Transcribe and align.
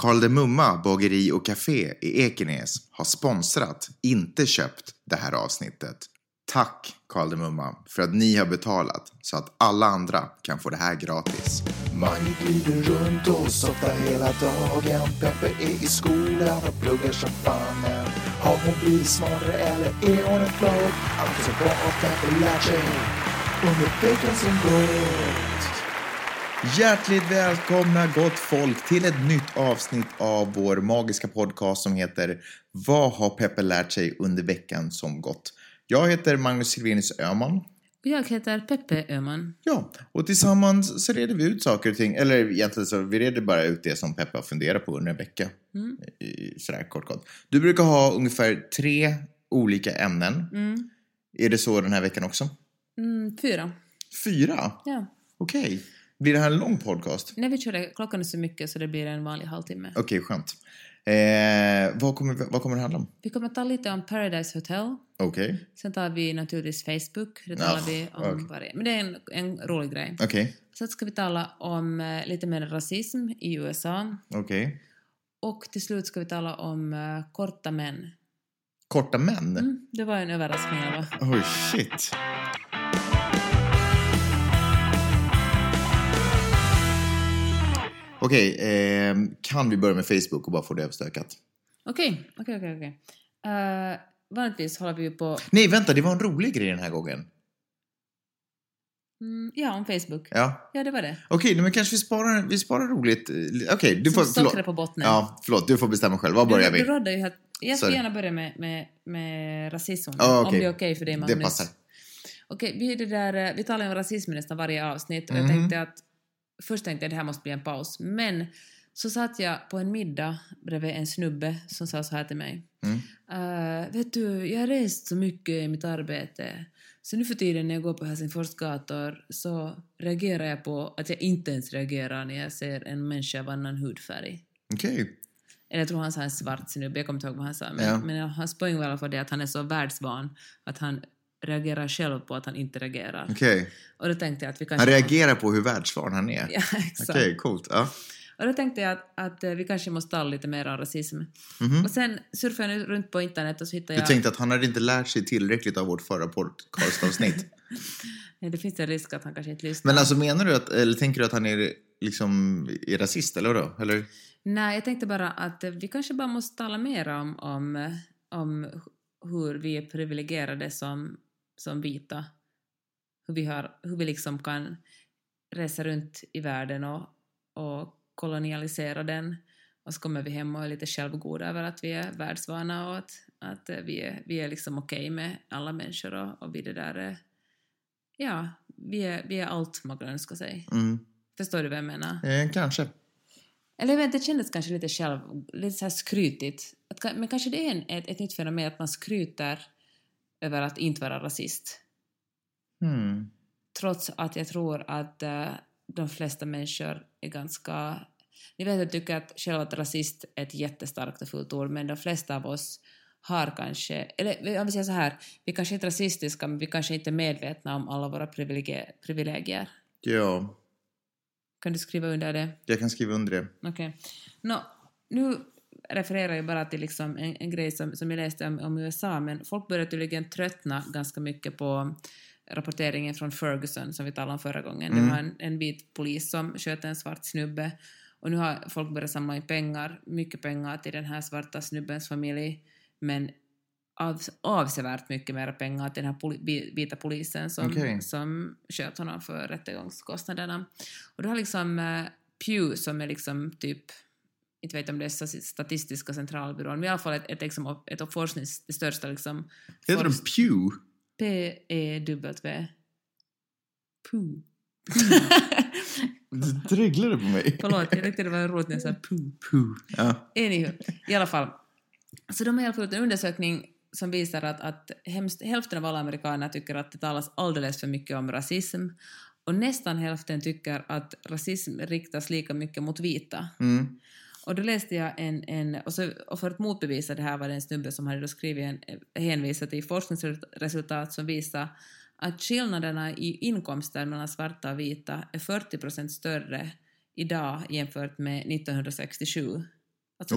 Karl 0.00 0.20
de 0.20 0.28
Mumma 0.28 0.76
bageri 0.84 1.32
och 1.32 1.46
café 1.46 1.94
i 2.00 2.22
Ekenäs 2.22 2.76
har 2.90 3.04
sponsrat, 3.04 3.88
inte 4.02 4.46
köpt, 4.46 4.94
det 5.06 5.16
här 5.16 5.32
avsnittet. 5.32 5.96
Tack 6.52 6.94
Karl 7.08 7.30
de 7.30 7.36
Mumma 7.36 7.76
för 7.88 8.02
att 8.02 8.14
ni 8.14 8.36
har 8.36 8.46
betalat 8.46 9.12
så 9.22 9.36
att 9.36 9.54
alla 9.58 9.86
andra 9.86 10.20
kan 10.42 10.58
få 10.58 10.70
det 10.70 10.76
här 10.76 10.94
gratis. 10.94 11.62
Man 11.94 12.34
glider 12.40 12.82
runt 12.82 13.28
och 13.28 13.52
softar 13.52 13.94
hela 13.94 14.32
dagen. 14.40 15.08
Peppe 15.20 15.46
är 15.60 15.84
i 15.84 15.86
skolan 15.86 16.62
och 16.68 16.80
pluggar 16.80 17.12
som 17.12 17.30
fanen. 17.30 18.06
Har 18.40 18.56
hon 18.64 18.74
blivit 18.80 19.08
smartare 19.08 19.52
eller 19.52 19.86
är 19.86 20.24
hon 20.30 20.40
en 20.40 20.52
flopp? 20.52 20.92
Alltså 21.18 21.50
vad 21.60 21.76
har 21.76 22.00
Peppe 22.00 22.40
lärt 22.40 22.62
sig 22.62 22.82
under 23.62 24.00
veckan 24.02 24.36
som 24.36 24.70
går. 24.70 25.47
Hjärtligt 26.76 27.30
välkomna 27.30 28.06
gott 28.14 28.38
folk 28.38 28.88
till 28.88 29.04
ett 29.04 29.28
nytt 29.28 29.56
avsnitt 29.56 30.06
av 30.18 30.52
vår 30.54 30.76
magiska 30.76 31.28
podcast 31.28 31.82
som 31.82 31.94
heter 31.94 32.40
Vad 32.72 33.12
har 33.12 33.30
Peppe 33.30 33.62
lärt 33.62 33.92
sig 33.92 34.16
under 34.18 34.42
veckan 34.42 34.90
som 34.90 35.20
gått? 35.20 35.52
Jag 35.86 36.08
heter 36.10 36.36
Magnus 36.36 36.68
Silvenius 36.68 37.18
Öhman. 37.20 37.60
Jag 38.02 38.28
heter 38.28 38.60
Peppe 38.60 39.04
Öhman. 39.08 39.54
Ja, 39.62 39.92
och 40.12 40.26
tillsammans 40.26 41.06
så 41.06 41.12
reder 41.12 41.34
vi 41.34 41.44
ut 41.44 41.62
saker 41.62 41.90
och 41.90 41.96
ting. 41.96 42.14
Eller 42.14 42.50
egentligen 42.52 42.86
så 42.86 43.02
vi 43.02 43.18
reder 43.18 43.40
bara 43.42 43.64
ut 43.64 43.82
det 43.82 43.96
som 43.98 44.14
Peppe 44.14 44.38
har 44.38 44.42
funderat 44.42 44.86
på 44.86 44.96
under 44.98 45.10
en 45.10 45.16
vecka. 45.16 45.48
I- 46.20 46.58
Sådär 46.60 46.88
kort 46.88 47.04
kort. 47.06 47.28
Du 47.48 47.60
brukar 47.60 47.84
ha 47.84 48.12
ungefär 48.12 48.54
tre 48.76 49.14
olika 49.50 49.90
ämnen. 49.90 50.44
Mm. 50.52 50.90
Är 51.38 51.48
det 51.48 51.58
så 51.58 51.80
den 51.80 51.92
här 51.92 52.00
veckan 52.00 52.24
också? 52.24 52.48
Mm, 52.98 53.36
fyra. 53.42 53.70
Fyra? 54.24 54.72
Ja. 54.84 55.06
Okej. 55.38 55.82
Blir 56.18 56.32
det 56.32 56.38
här 56.38 56.50
en 56.50 56.58
lång 56.58 56.78
podcast? 56.78 57.36
När 57.36 57.48
vi 57.48 57.58
körde, 57.58 57.84
klockan 57.94 58.20
är 58.20 58.24
så 58.24 58.38
mycket 58.38 58.70
så 58.70 58.78
det 58.78 58.88
blir 58.88 59.06
en 59.06 59.24
vanlig 59.24 59.46
halvtimme. 59.46 59.92
Okej, 59.96 60.20
skönt. 60.20 60.54
Eh, 61.04 61.94
vad, 62.00 62.16
kommer, 62.16 62.50
vad 62.50 62.62
kommer 62.62 62.76
det 62.76 62.82
handla 62.82 62.98
om? 62.98 63.06
Vi 63.22 63.30
kommer 63.30 63.46
att 63.46 63.54
tala 63.54 63.68
lite 63.68 63.90
om 63.90 64.06
Paradise 64.06 64.58
Hotel. 64.58 64.96
Okej. 65.18 65.66
Sen 65.74 65.92
tar 65.92 66.10
vi 66.10 66.32
naturligtvis 66.32 66.84
Facebook. 66.84 67.42
Det 67.46 67.56
talar 67.56 67.78
Ja, 67.78 67.82
vi 67.86 68.08
om 68.14 68.22
okej. 68.34 68.46
varje... 68.50 68.72
Men 68.74 68.84
det 68.84 68.90
är 68.90 69.00
en, 69.00 69.16
en 69.32 69.56
rolig 69.68 69.90
grej. 69.90 70.16
Okej. 70.22 70.56
Sen 70.78 70.88
ska 70.88 71.04
vi 71.04 71.10
tala 71.10 71.50
om 71.58 72.00
eh, 72.00 72.26
lite 72.26 72.46
mer 72.46 72.60
rasism 72.66 73.28
i 73.40 73.54
USA. 73.56 74.16
Okej. 74.34 74.82
Och 75.42 75.60
till 75.72 75.82
slut 75.82 76.06
ska 76.06 76.20
vi 76.20 76.26
tala 76.26 76.54
om 76.54 76.92
eh, 76.92 77.32
korta 77.32 77.70
män. 77.70 78.10
Korta 78.88 79.18
män? 79.18 79.56
Mm, 79.56 79.86
det 79.92 80.04
var 80.04 80.16
en 80.16 80.30
överraskning, 80.30 80.80
va? 80.80 81.06
Oj, 81.20 81.42
shit. 81.42 82.10
Okej, 88.20 88.56
eh, 88.58 89.16
kan 89.40 89.70
vi 89.70 89.76
börja 89.76 89.94
med 89.94 90.06
Facebook 90.06 90.46
och 90.46 90.52
bara 90.52 90.62
få 90.62 90.74
det 90.74 90.82
överstökat? 90.82 91.26
Okej, 91.84 92.30
okej, 92.38 92.56
okej. 92.56 92.76
okej. 92.76 93.00
Eh, 93.46 93.98
Vanligtvis 94.34 94.78
håller 94.78 94.92
vi 94.94 95.02
ju 95.02 95.10
på... 95.10 95.38
Nej, 95.52 95.68
vänta, 95.68 95.92
det 95.92 96.00
var 96.00 96.12
en 96.12 96.20
rolig 96.20 96.54
grej 96.54 96.70
den 96.70 96.78
här 96.78 96.90
gången. 96.90 97.26
Mm, 99.20 99.52
ja, 99.54 99.74
om 99.74 99.84
Facebook. 99.84 100.28
Ja. 100.30 100.70
Ja, 100.72 100.84
det 100.84 100.90
var 100.90 101.02
det. 101.02 101.16
Okej, 101.30 101.54
nej, 101.54 101.62
men 101.62 101.72
kanske 101.72 101.94
vi 101.94 101.98
sparar, 101.98 102.46
vi 102.48 102.58
sparar 102.58 102.86
roligt. 102.88 103.30
eh, 103.30 103.74
Okej, 103.74 103.94
du 103.96 104.10
får... 104.10 104.24
Förlåt. 104.24 104.64
på 104.64 104.72
botten. 104.72 105.02
Ja, 105.06 105.40
förlåt, 105.44 105.68
du 105.68 105.78
får 105.78 105.88
bestämma 105.88 106.18
själv. 106.18 106.34
Var 106.34 106.44
Du, 106.46 106.50
börjar 106.50 106.70
du 106.70 106.78
vi? 106.78 106.84
rådde 106.84 107.12
ju 107.12 107.22
att 107.26 107.34
jag 107.60 107.78
Sorry. 107.78 107.94
gärna 107.94 108.10
börja 108.10 108.32
med, 108.32 108.52
med, 108.58 108.86
med 109.04 109.72
rasism. 109.72 110.10
Ja, 110.18 110.38
Om 110.40 110.46
okej. 110.46 110.60
det 110.60 110.66
är 110.66 110.70
okej 110.70 110.94
för 110.94 111.04
dig, 111.04 111.16
Magnus. 111.16 111.36
Det 111.38 111.42
passar. 111.44 111.66
Okej, 112.48 112.76
vi, 112.78 112.92
är 112.92 112.96
det 112.96 113.06
där, 113.06 113.34
eh, 113.34 113.54
vi 113.56 113.64
talar 113.64 113.84
ju 113.84 113.88
om 113.90 113.94
rasism 113.94 114.32
i 114.32 114.34
nästan 114.34 114.56
varje 114.56 114.86
avsnitt 114.86 115.30
och 115.30 115.36
jag 115.36 115.44
Mhm. 115.44 115.52
tänkte 115.58 115.80
att 115.80 115.94
först 116.62 116.84
tänkte 116.84 117.04
jag 117.04 117.10
det 117.12 117.16
här 117.16 117.24
måste 117.24 117.42
bli 117.42 117.52
en 117.52 117.62
paus, 117.64 118.00
men 118.00 118.46
så 118.92 119.10
satt 119.10 119.38
jag 119.38 119.70
på 119.70 119.78
en 119.78 119.90
middag 119.90 120.38
bredvid 120.62 120.90
en 120.90 121.06
snubbe 121.06 121.56
som 121.66 121.86
sa 121.86 122.02
så 122.04 122.16
här 122.16 122.24
till 122.24 122.36
mig. 122.36 122.62
Mm. 122.82 122.98
"Eh, 123.30 123.92
vet 123.92 124.12
du, 124.12 124.46
jag 124.52 124.60
har 124.60 124.66
rest 124.66 125.06
så 125.06 125.16
mycket 125.16 125.52
i 125.64 125.68
mitt 125.68 125.84
arbete 125.84 126.64
så 127.02 127.16
nu 127.16 127.24
för 127.24 127.34
tiden 127.34 127.68
när 127.68 127.74
jag 127.74 127.82
går 127.82 127.94
på 127.94 128.04
Helsingfors 128.04 128.54
gator 128.54 129.24
så 129.30 129.82
reagerar 129.98 130.44
jag 130.44 130.64
på 130.64 130.94
att 130.96 131.08
jag 131.08 131.22
inte 131.22 131.50
ens 131.50 131.72
reagerar 131.72 132.24
när 132.24 132.34
jag 132.34 132.52
ser 132.52 132.88
en 132.88 133.08
människa 133.08 133.40
av 133.40 133.48
annan 133.48 133.76
hudfärg. 133.76 134.44
Okej. 134.74 135.16
Eller 135.70 135.80
jag 135.80 135.88
tror 135.88 136.00
han 136.00 136.12
sa 136.12 136.22
en 136.22 136.30
svart 136.30 136.70
snubbe, 136.70 136.98
jag 136.98 137.06
kommer 137.06 137.16
inte 137.16 137.26
ihåg 137.26 137.36
vad 137.36 137.44
han 137.44 137.54
sa. 137.54 137.72
Men, 137.72 137.84
Ja. 137.84 137.98
men 137.98 138.28
hans 138.30 138.58
poäng 138.58 138.76
var 138.76 138.84
i 138.84 138.86
alla 138.86 138.98
fall 138.98 139.10
det 139.10 139.18
att 139.18 139.30
han 139.30 139.40
är 139.40 139.46
så 139.46 139.62
världsvan 139.62 140.36
att 140.64 140.78
han 140.78 141.02
reagerar 141.46 141.88
själv 141.88 142.20
på 142.20 142.34
att 142.34 142.46
han 142.46 142.56
inte 142.56 142.78
reagerar. 142.78 143.26
Okej. 143.30 143.70
Och 143.96 144.08
då 144.08 144.14
tänkte 144.14 144.44
jag 144.44 144.50
att 144.50 144.60
vi 144.60 144.66
Han 144.70 144.78
kanske... 144.78 144.94
reagerar 144.94 145.34
på 145.34 145.52
hur 145.52 145.62
världsvan 145.62 146.12
han 146.12 146.30
är? 146.30 146.48
Ja, 146.50 146.62
exakt. 146.88 147.10
Okej, 147.10 147.36
coolt. 147.36 147.66
Ja. 147.70 147.88
Och 148.38 148.46
då 148.46 148.52
tänkte 148.52 148.80
jag 148.80 148.92
att, 148.92 149.12
att 149.14 149.44
eh, 149.44 149.50
vi 149.50 149.64
kanske 149.64 149.90
måste 149.90 150.10
tala 150.10 150.30
lite 150.30 150.48
mer 150.48 150.66
om 150.66 150.76
rasism. 150.76 151.16
Mhm. 151.60 151.84
Och 151.84 151.90
sen 151.90 152.18
surfade 152.32 152.74
jag 152.74 152.88
runt 152.88 153.10
på 153.10 153.20
internet 153.20 153.60
och 153.60 153.68
så 153.68 153.76
hittade 153.76 153.94
Du 153.94 154.00
jag... 154.00 154.06
tänkte 154.08 154.28
att 154.28 154.36
han 154.36 154.50
hade 154.50 154.66
inte 154.66 154.80
lärt 154.80 155.08
sig 155.08 155.24
tillräckligt 155.24 155.76
av 155.76 155.86
vårt 155.86 156.02
förra 156.02 156.26
podcastavsnitt. 156.28 157.46
Nej, 158.38 158.50
det 158.50 158.58
finns 158.58 158.80
en 158.80 158.86
risk 158.86 159.12
att 159.12 159.24
han 159.24 159.34
kanske 159.34 159.50
inte 159.50 159.66
lyssnar. 159.66 159.92
Men 159.92 159.98
alltså 159.98 160.16
menar 160.16 160.44
du 160.44 160.54
att, 160.54 160.68
eller 160.68 160.94
tänker 160.94 161.20
du 161.20 161.26
att 161.26 161.32
han 161.32 161.46
är 161.46 161.72
liksom 162.00 162.62
är 162.86 162.98
rasist 162.98 163.36
eller 163.36 163.54
vadå? 163.54 163.76
Eller? 163.78 164.04
Nej, 164.42 164.74
jag 164.74 164.84
tänkte 164.84 165.06
bara 165.06 165.30
att 165.30 165.64
vi 165.64 165.88
kanske 165.88 166.14
bara 166.14 166.28
måste 166.28 166.56
tala 166.56 166.78
mer 166.78 167.08
om, 167.08 167.38
om, 167.38 167.94
om 168.30 168.66
hur 169.24 169.54
vi 169.54 169.76
är 169.76 169.82
privilegierade 169.82 170.70
som, 170.70 171.16
som 171.60 171.80
vita. 171.80 172.24
Hur 173.26 173.34
vi, 173.34 173.44
har, 173.44 173.78
hur 173.82 173.96
vi 173.96 174.04
liksom 174.04 174.42
kan 174.42 174.76
resa 175.50 175.84
runt 175.84 176.24
i 176.32 176.40
världen 176.40 176.84
och, 176.84 177.06
och 177.54 177.94
kolonialisera 178.14 179.02
den. 179.02 179.36
Och 179.82 179.94
så 179.94 180.00
kommer 180.00 180.22
vi 180.22 180.30
hem 180.30 180.56
och 180.56 180.64
är 180.64 180.68
lite 180.68 180.86
självgoda 180.86 181.48
över 181.48 181.62
att 181.62 181.84
vi 181.84 181.92
är 181.92 182.12
världsvana 182.12 182.88
och 182.88 182.96
att, 182.96 183.12
att 183.38 183.70
vi, 183.84 184.00
är, 184.00 184.22
vi 184.26 184.40
är 184.40 184.48
liksom 184.48 184.78
okej 184.78 185.10
med 185.10 185.36
alla 185.48 185.72
människor 185.72 186.14
och, 186.14 186.42
och 186.42 186.54
vi 186.54 186.62
det 186.62 186.72
där... 186.72 187.16
Ja, 188.16 188.48
vi 188.76 189.02
är, 189.02 189.26
vi 189.28 189.40
är 189.40 189.46
allt 189.46 189.84
man 189.84 189.98
kan 189.98 190.08
önska 190.08 190.36
sig. 190.36 190.66
Mm. 190.72 190.98
Förstår 191.36 191.62
du 191.62 191.68
vad 191.68 191.78
jag 191.78 191.84
menar? 191.84 192.24
Eh, 192.24 192.50
kanske. 192.50 192.88
Eller 193.82 193.92
jag 193.92 193.98
vet, 193.98 194.12
det 194.12 194.18
kändes 194.18 194.50
kanske 194.50 194.72
lite 194.72 194.88
själv, 194.88 195.20
lite 195.52 195.78
så 195.78 195.84
här 195.84 195.90
skrytigt. 195.90 196.74
Att, 196.88 197.16
men 197.16 197.28
kanske 197.28 197.50
det 197.50 197.66
är 197.66 197.70
en, 197.70 197.84
ett, 197.88 198.08
ett 198.08 198.18
nytt 198.18 198.34
fenomen 198.34 198.66
att 198.66 198.78
man 198.78 198.88
skryter 198.88 199.66
över 200.40 200.62
att 200.62 200.78
inte 200.78 201.00
vara 201.00 201.22
rasist. 201.22 201.80
Hmm. 202.80 203.30
Trots 203.80 204.10
att 204.16 204.36
jag 204.36 204.48
tror 204.48 204.84
att 204.88 205.22
eh, 205.22 205.48
de 205.86 206.08
flesta 206.08 206.46
människor 206.46 207.06
är 207.20 207.28
ganska... 207.28 208.06
Ni 208.58 208.64
vet, 208.64 208.78
jag 208.78 208.90
tycker 208.92 209.16
att 209.16 209.32
själv 209.36 209.60
att 209.60 209.74
rasist 209.74 210.24
är 210.34 210.42
ett 210.42 210.54
jättestarkt 210.54 211.22
och 211.22 211.28
fult 211.28 211.52
ord, 211.52 211.70
men 211.70 211.86
de 211.86 211.96
flesta 211.96 212.36
av 212.36 212.46
oss 212.46 212.80
har 213.20 213.54
kanske... 213.56 213.94
Eller 213.94 214.60
om 214.60 214.66
vi 214.66 214.72
säger 214.72 214.84
så 214.84 214.92
här, 214.92 215.18
vi 215.44 215.52
kanske 215.52 215.74
inte 215.74 215.86
är 215.86 215.90
rasistiska, 215.90 216.46
men 216.48 216.58
vi 216.58 216.66
kanske 216.66 216.94
inte 216.94 217.10
är 217.10 217.12
medvetna 217.12 217.76
om 217.76 217.88
alla 217.88 218.08
våra 218.08 218.26
privilegier. 218.26 218.92
privilegier. 219.06 219.68
Ja, 220.00 220.54
Kan 221.60 221.72
du 221.72 221.78
skriva 221.78 222.06
under 222.06 222.32
det? 222.32 222.48
jag 222.66 222.78
kan 222.78 222.90
skriva 222.90 223.14
under 223.14 223.32
det. 223.32 223.68
Okej. 223.68 223.96
Nå, 224.40 224.62
nu 225.10 225.36
refererar 225.88 226.34
jag 226.34 226.46
bara 226.46 226.64
till 226.64 226.80
liksom 226.80 227.16
en, 227.16 227.36
en 227.40 227.50
grej 227.50 227.70
som, 227.70 227.96
som 227.96 228.10
jag 228.10 228.16
läste 228.16 228.46
om, 228.46 228.58
om 228.58 228.78
USA, 228.78 229.20
men 229.20 229.44
folk 229.44 229.68
börjar 229.68 229.86
tydligen 229.86 230.30
tröttna 230.30 230.84
ganska 230.92 231.20
mycket 231.20 231.56
på 231.58 231.94
rapporteringen 232.50 233.14
från 233.14 233.30
Ferguson 233.32 233.92
som 233.94 234.04
vi 234.04 234.12
talade 234.12 234.32
om 234.32 234.38
förra 234.38 234.62
gången. 234.62 234.92
Det 234.92 234.98
Mm. 234.98 235.10
var 235.10 235.18
en, 235.18 235.36
en 235.38 235.58
vit 235.58 235.94
polis 235.94 236.30
som 236.30 236.54
sköt 236.58 236.84
en 236.84 236.96
svart 236.96 237.24
snubbe 237.24 237.72
och 238.20 238.30
nu 238.30 238.36
har 238.36 238.68
folk 238.68 238.94
börjat 238.94 239.10
samla 239.10 239.36
in 239.36 239.42
pengar, 239.42 240.00
mycket 240.06 240.42
pengar 240.42 240.76
till 240.78 240.92
den 240.92 241.04
här 241.04 241.20
svarta 241.20 241.60
snubbens 241.62 242.08
familj, 242.08 242.64
men 243.00 243.30
av, 244.00 244.20
avsevärt 244.40 245.08
mycket 245.08 245.34
mer 245.34 245.52
pengar 245.52 245.88
till 245.88 246.02
den 246.02 246.12
här 246.12 246.20
poli, 246.20 246.38
vi- 246.42 246.72
vita 246.76 246.96
polisen 246.96 247.50
som, 247.50 247.66
Okej. 247.66 248.02
som 248.02 248.56
sköt 248.72 248.98
honom 248.98 249.20
för 249.20 249.48
rättegångskostnaderna. 249.48 250.64
Och 251.16 251.22
då 251.22 251.28
har 251.28 251.36
liksom 251.36 251.78
eh, 251.78 252.04
Pew 252.46 252.76
som 252.76 253.00
är 253.00 253.06
liksom 253.06 253.50
typ 253.58 253.84
inte 254.62 254.76
vet 254.76 254.88
om 254.88 254.98
det 254.98 255.04
är 255.04 255.08
sta- 255.08 255.40
Statistiska 255.40 256.14
centralbyrån, 256.14 256.80
men 256.80 256.84
i 256.84 256.88
alla 256.88 256.98
fall 256.98 257.12
ett, 257.12 257.24
ett, 257.28 257.40
liksom, 257.40 257.82
ett 257.86 258.12
forsknings... 258.12 258.66
Det 258.66 258.72
största 258.72 259.08
liksom... 259.08 259.48
Heter 259.86 260.04
de 260.04 260.12
Pew? 260.12 260.76
P-E-W. 261.18 262.66
Pew. 264.10 264.42
Du 266.68 266.76
dreglade 266.76 267.16
på 267.18 267.24
mig. 267.24 267.56
Förlåt, 267.60 267.88
jag 267.90 268.04
tyckte 268.04 268.22
det 268.22 268.30
var 268.30 268.48
roligt 268.48 268.68
när 268.68 268.74
jag 268.74 268.82
sa 268.82 268.92
Pew. 269.08 269.30
Pew. 269.50 269.80
Ja. 269.88 270.30
Anywho, 270.36 270.72
i 271.08 271.14
alla 271.14 271.26
fall. 271.26 271.48
Så 272.32 272.44
de 272.44 272.58
har 272.58 272.64
i 272.64 272.66
alla 272.66 272.96
en 272.96 273.02
undersökning 273.02 273.66
som 273.92 274.10
visar 274.10 274.42
att, 274.42 274.60
att 274.60 274.90
hemskt, 275.04 275.42
hälften 275.42 275.78
av 275.78 275.84
alla 275.84 275.98
amerikaner 275.98 276.48
tycker 276.48 276.74
att 276.74 276.92
det 276.92 276.98
talas 276.98 277.30
alldeles 277.34 277.80
för 277.80 277.86
mycket 277.86 278.16
om 278.16 278.32
rasism 278.32 278.88
och 279.44 279.54
nästan 279.54 279.96
hälften 279.96 280.40
tycker 280.40 280.84
att 280.88 281.14
rasism 281.26 281.80
riktas 281.80 282.30
lika 282.30 282.54
mycket 282.54 282.82
mot 282.82 283.00
vita. 283.00 283.48
Mm. 283.60 284.00
Och 284.48 284.54
då 284.54 284.62
läste 284.62 284.94
jag 284.94 285.12
en, 285.16 285.44
en 285.48 285.74
och, 285.86 285.94
så, 285.94 286.10
och 286.26 286.40
för 286.40 286.50
att 286.50 286.58
motbevisa 286.58 287.14
det 287.14 287.22
här 287.22 287.38
var 287.38 287.48
det 287.48 287.54
en 287.54 287.62
snubbe 287.62 287.92
som 287.92 288.06
hade 288.06 288.20
då 288.20 288.28
skrivit 288.28 288.64
en, 288.64 289.00
hänvisat 289.22 289.70
till 289.70 289.84
forskningsresultat 289.84 291.12
som 291.12 291.26
visar 291.26 291.68
att 292.16 292.42
skillnaderna 292.42 293.10
i 293.10 293.38
inkomster 293.40 294.06
mellan 294.06 294.28
svarta 294.28 294.72
och 294.72 294.80
vita 294.80 295.28
är 295.32 295.38
40 295.38 295.78
procent 295.78 296.12
större 296.12 296.70
idag 297.14 297.62
jämfört 297.70 298.18
med 298.18 298.38
1967. 298.38 299.62
Alltså, 300.18 300.36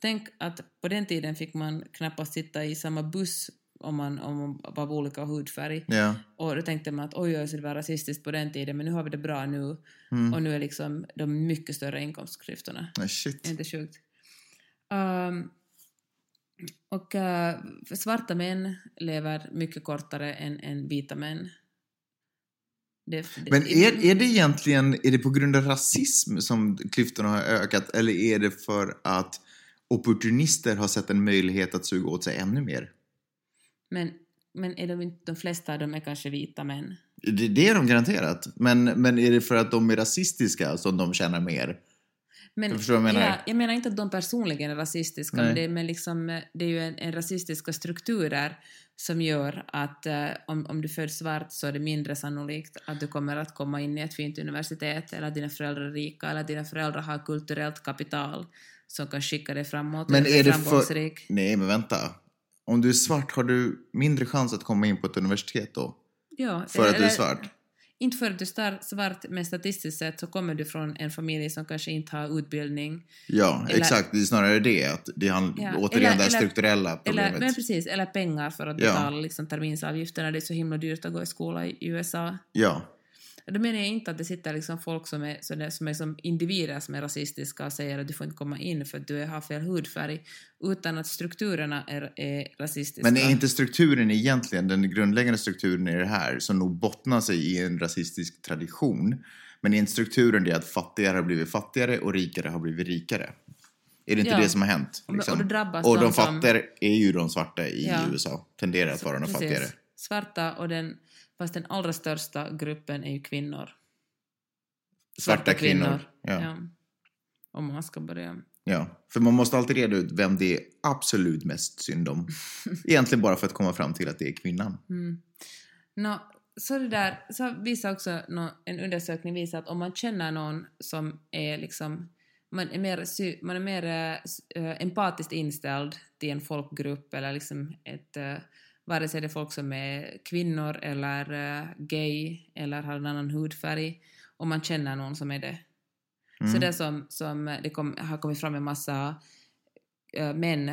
tänk 0.00 0.28
att 0.38 0.60
på 0.80 0.88
den 0.88 1.06
tiden 1.06 1.34
fick 1.34 1.54
man 1.54 1.84
knappast 1.92 2.32
sitta 2.32 2.64
i 2.64 2.74
samma 2.74 3.02
buss 3.02 3.50
om 3.80 3.96
man, 3.96 4.18
om 4.18 4.36
man 4.36 4.60
var 4.74 4.82
av 4.82 4.92
olika 4.92 5.24
hudfärg. 5.24 5.84
Ja. 5.88 6.14
Och 6.36 6.56
då 6.56 6.62
tänkte 6.62 6.92
man 6.92 7.04
att 7.04 7.14
oj, 7.14 7.38
oj, 7.38 7.48
så 7.48 7.56
det 7.56 7.62
var 7.62 7.74
rasistiskt 7.74 8.24
på 8.24 8.30
den 8.30 8.52
tiden, 8.52 8.76
men 8.76 8.86
nu 8.86 8.92
har 8.92 9.02
vi 9.02 9.10
det 9.10 9.18
bra 9.18 9.46
nu. 9.46 9.76
Mm. 10.10 10.34
Och 10.34 10.42
nu 10.42 10.54
är 10.54 10.58
liksom 10.58 11.06
de 11.14 11.46
mycket 11.46 11.76
större 11.76 12.02
inkomstklyftorna. 12.02 12.88
Nej, 12.98 13.08
shit. 13.08 13.46
Är 13.46 13.50
inte 13.50 13.64
sjukt? 13.64 13.96
Um, 14.94 15.50
och 16.88 17.14
uh, 17.14 17.94
svarta 17.96 18.34
män 18.34 18.76
lever 18.96 19.50
mycket 19.52 19.84
kortare 19.84 20.34
än, 20.34 20.60
än 20.60 20.88
vita 20.88 21.14
män. 21.14 21.48
Det, 23.06 23.26
det, 23.44 23.50
Men 23.50 23.66
är, 23.66 24.04
är 24.04 24.14
det 24.14 24.24
egentligen 24.24 24.94
är 25.06 25.10
det 25.10 25.18
på 25.18 25.30
grund 25.30 25.56
av 25.56 25.64
rasism 25.64 26.38
som 26.38 26.76
klyftorna 26.76 27.28
har 27.28 27.42
ökat 27.42 27.90
eller 27.90 28.12
är 28.12 28.38
det 28.38 28.50
för 28.64 28.96
att 29.04 29.40
opportunister 29.88 30.76
har 30.76 30.88
sett 30.88 31.10
en 31.10 31.24
möjlighet 31.24 31.74
att 31.74 31.86
suga 31.86 32.08
åt 32.08 32.24
sig 32.24 32.36
ännu 32.36 32.60
mer? 32.60 32.90
Men, 33.90 34.10
men 34.54 34.78
är 34.78 34.86
de, 34.86 35.02
inte- 35.02 35.32
de 35.32 35.36
flesta 35.36 35.72
av 35.72 35.78
dem 35.78 35.94
är 35.94 36.00
kanske 36.00 36.30
vita 36.30 36.64
män? 36.64 36.96
Det, 37.22 37.48
det 37.48 37.68
är 37.68 37.74
de 37.74 37.86
garanterat. 37.86 38.46
Men, 38.56 38.84
men 38.84 39.18
är 39.18 39.30
det 39.30 39.40
för 39.40 39.54
att 39.54 39.70
de 39.70 39.90
är 39.90 39.96
rasistiska 39.96 40.76
som 40.76 40.96
de 40.96 41.14
tjänar 41.14 41.40
mer? 41.40 41.76
Men, 42.54 42.70
Jag 42.70 42.80
jag 42.88 43.02
menar. 43.02 43.20
Ja, 43.20 43.34
jag 43.46 43.56
menar 43.56 43.74
inte 43.74 43.88
att 43.88 43.96
de 43.96 44.10
personligen 44.10 44.70
är 44.70 44.76
rasistiska, 44.76 45.36
Nej. 45.36 45.46
men, 45.46 45.54
det, 45.54 45.68
men 45.68 45.86
liksom, 45.86 46.40
det 46.54 46.64
är 46.64 46.68
ju 46.68 46.80
en, 46.80 46.98
en 46.98 47.12
rasistiska 47.12 47.72
strukturer 47.72 48.58
som 48.96 49.22
gör 49.22 49.64
att 49.66 50.06
eh, 50.06 50.28
om, 50.46 50.66
om 50.66 50.82
du 50.82 50.88
föds 50.88 51.18
svart 51.18 51.52
så 51.52 51.66
är 51.66 51.72
det 51.72 51.78
mindre 51.78 52.16
sannolikt 52.16 52.76
att 52.86 53.00
du 53.00 53.06
kommer 53.06 53.36
att 53.36 53.54
komma 53.54 53.80
in 53.80 53.98
i 53.98 54.00
ett 54.00 54.14
fint 54.14 54.38
universitet, 54.38 55.12
eller 55.12 55.26
att 55.28 55.34
dina 55.34 55.48
föräldrar 55.48 55.82
är 55.82 55.90
rika, 55.92 56.30
eller 56.30 56.40
att 56.40 56.46
dina 56.46 56.64
föräldrar 56.64 57.00
har 57.00 57.18
kulturellt 57.18 57.82
kapital 57.82 58.46
som 58.86 59.06
kan 59.06 59.22
skicka 59.22 59.54
dig 59.54 59.64
framåt 59.64 60.08
Men 60.08 60.26
är 60.26 60.44
det 60.44 60.52
för... 60.52 61.32
Nej, 61.32 61.56
men 61.56 61.68
vänta. 61.68 61.96
Om 62.66 62.80
du 62.80 62.88
är 62.88 62.92
svart 62.92 63.32
har 63.32 63.44
du 63.44 63.88
mindre 63.92 64.26
chans 64.26 64.52
att 64.54 64.64
komma 64.64 64.86
in 64.86 64.96
på 65.00 65.06
ett 65.06 65.16
universitet 65.16 65.74
då? 65.74 65.96
Ja, 66.36 66.64
För 66.68 66.82
att 66.82 66.88
du 66.90 66.94
är 66.94 66.98
eller- 66.98 67.08
svart? 67.08 67.48
Inte 68.02 68.16
för 68.16 68.30
att 68.30 68.38
du 68.38 68.44
är 68.44 68.78
svart, 68.82 69.24
men 69.28 69.44
statistiskt 69.44 69.98
sett 69.98 70.20
så 70.20 70.26
kommer 70.26 70.54
du 70.54 70.64
från 70.64 70.96
en 70.96 71.10
familj 71.10 71.50
som 71.50 71.64
kanske 71.64 71.90
inte 71.90 72.16
har 72.16 72.38
utbildning. 72.38 73.02
Ja, 73.28 73.66
Eller- 73.68 73.78
exakt. 73.80 74.08
Det 74.12 74.18
är 74.18 74.24
snarare 74.24 74.60
det. 74.60 74.84
Att 74.86 75.08
det 75.16 75.28
handlar 75.28 75.64
Ja, 75.64 75.72
återigen 75.78 76.06
eller- 76.12 76.18
det 76.18 76.24
eller- 76.26 76.38
strukturella 76.38 76.96
problemet. 76.96 77.30
Eller, 77.30 77.40
men 77.40 77.54
precis, 77.54 77.86
eller 77.86 78.06
pengar 78.06 78.50
för 78.50 78.66
att 78.66 78.80
Ja. 78.80 78.86
betala 78.92 79.16
liksom, 79.20 79.46
terminsavgifterna. 79.46 80.30
Det 80.30 80.38
är 80.38 80.40
så 80.40 80.52
himla 80.52 80.76
dyrt 80.76 81.04
att 81.04 81.12
gå 81.12 81.22
i 81.22 81.26
skola 81.26 81.66
i 81.66 81.76
USA. 81.88 82.38
Ja. 82.52 82.82
Då 83.46 83.60
menar 83.60 83.78
jag 83.78 83.86
inte 83.86 84.10
att 84.10 84.18
det 84.18 84.24
sitter 84.24 84.54
liksom 84.54 84.78
folk 84.78 85.06
som 85.06 85.22
är, 85.22 85.38
som 85.40 85.60
är, 85.60 85.70
som 85.70 85.88
är 85.88 85.94
som 85.94 86.16
individer 86.22 86.80
som 86.80 86.94
är 86.94 87.02
rasistiska 87.02 87.66
och 87.66 87.72
säger 87.72 87.98
att 87.98 88.08
du 88.08 88.14
får 88.14 88.24
inte 88.24 88.36
komma 88.36 88.58
in 88.58 88.84
för 88.86 88.98
att 88.98 89.06
du 89.08 89.24
har 89.24 89.40
fel 89.40 89.62
hudfärg, 89.62 90.22
utan 90.64 90.98
att 90.98 91.06
strukturerna 91.06 91.84
är, 91.88 92.12
är 92.16 92.48
rasistiska. 92.58 93.10
Men 93.10 93.16
är 93.16 93.30
inte 93.30 93.48
strukturen 93.48 94.10
egentligen, 94.10 94.68
den 94.68 94.90
grundläggande 94.90 95.38
strukturen 95.38 95.88
i 95.88 95.94
det 95.96 96.06
här, 96.06 96.38
som 96.38 96.58
nog 96.58 96.74
bottnar 96.78 97.20
sig 97.20 97.36
i 97.52 97.62
en 97.62 97.78
rasistisk 97.78 98.42
tradition, 98.42 99.24
men 99.60 99.74
är 99.74 99.78
inte 99.78 99.92
strukturen 99.92 100.44
det 100.44 100.52
att 100.52 100.64
fattigare 100.64 101.16
har 101.16 101.22
blivit 101.22 101.50
fattigare 101.50 101.98
och 101.98 102.12
rikare 102.12 102.48
har 102.48 102.60
blivit 102.60 102.86
rikare? 102.86 103.30
Är 104.06 104.14
det 104.16 104.20
inte 104.20 104.30
Ja. 104.32 104.38
det 104.40 104.48
som 104.48 104.60
har 104.62 104.68
hänt? 104.68 105.04
Och- 105.06 105.14
liksom? 105.14 105.34
och 105.34 105.40
och 105.40 105.96
de 105.96 106.04
de 106.04 106.12
som- 106.12 106.42
är 106.80 106.94
ju 106.94 107.12
de 107.12 107.28
svarta 107.30 107.68
i 107.68 107.86
Ja. 107.86 108.00
USA, 108.12 108.46
tenderar 108.60 108.92
att 108.92 109.04
vara 109.04 109.18
de 109.18 109.28
fattigare. 109.32 109.64
Svarta 109.96 110.52
och 110.52 110.68
den, 110.68 110.96
fast 111.40 111.54
den 111.54 111.66
allra 111.68 111.92
största 111.92 112.50
gruppen 112.50 113.04
är 113.04 113.12
ju 113.12 113.20
kvinnor. 113.20 113.70
Svarta 115.20 115.54
kvinnor. 115.54 116.00
Ja. 116.22 116.40
Ja. 116.42 116.56
Om 117.52 117.64
man 117.64 117.82
ska 117.82 118.00
börja. 118.00 118.36
ja. 118.64 118.86
För 119.12 119.20
man 119.20 119.34
måste 119.34 119.56
alltid 119.56 119.76
reda 119.76 119.96
ut 119.96 120.12
vem 120.12 120.36
det 120.36 120.54
är 120.54 120.60
absolut 120.82 121.44
mest 121.44 121.80
synd 121.80 122.08
om. 122.08 122.28
Egentligen 122.84 123.22
bara 123.22 123.36
för 123.36 123.46
att 123.46 123.52
komma 123.52 123.72
fram 123.72 123.94
till 123.94 124.08
att 124.08 124.18
det 124.18 124.28
är 124.28 124.36
kvinnan. 124.36 124.78
Mm. 124.90 125.22
Nå, 125.96 126.18
så 126.60 126.78
det 126.78 126.88
där, 126.88 127.26
så 127.30 127.54
visar 127.60 127.92
också 127.92 128.22
nå, 128.28 128.50
en 128.64 128.80
undersökning 128.80 129.34
visar 129.34 129.58
att 129.58 129.68
om 129.68 129.78
man 129.78 129.94
känner 129.94 130.32
någon 130.32 130.66
som 130.80 131.20
är 131.30 131.58
liksom 131.58 132.12
man 132.50 132.70
är 132.70 132.78
mer, 132.78 133.06
man 133.44 133.56
är 133.56 133.60
mer 133.60 133.84
eh, 134.54 134.82
empatiskt 134.82 135.32
inställd 135.32 135.96
till 136.18 136.30
en 136.30 136.40
folkgrupp 136.40 137.14
eller 137.14 137.32
liksom 137.32 137.76
ett 137.84 138.16
uh, 138.16 138.38
vare 138.90 139.08
sig 139.08 139.20
det 139.20 139.26
är 139.26 139.28
folk 139.28 139.52
som 139.52 139.72
är 139.72 140.18
kvinnor 140.24 140.78
eller 140.82 141.32
eh, 141.32 141.66
gay 141.78 142.40
eller 142.54 142.82
har 142.82 142.94
en 142.94 143.06
annan 143.06 143.30
hudfärg 143.30 144.00
om 144.36 144.48
man 144.48 144.60
känner 144.60 144.96
någon 144.96 145.16
som 145.16 145.30
är 145.30 145.38
det. 145.38 145.58
Mm. 146.40 146.52
Så 146.52 146.58
det 146.58 146.72
som, 146.72 147.06
som 147.08 147.58
det 147.62 147.70
kom, 147.70 147.96
har 147.98 148.18
kommit 148.18 148.40
fram 148.40 148.54
en 148.54 148.62
massa 148.62 149.14
eh, 150.12 150.34
män, 150.34 150.70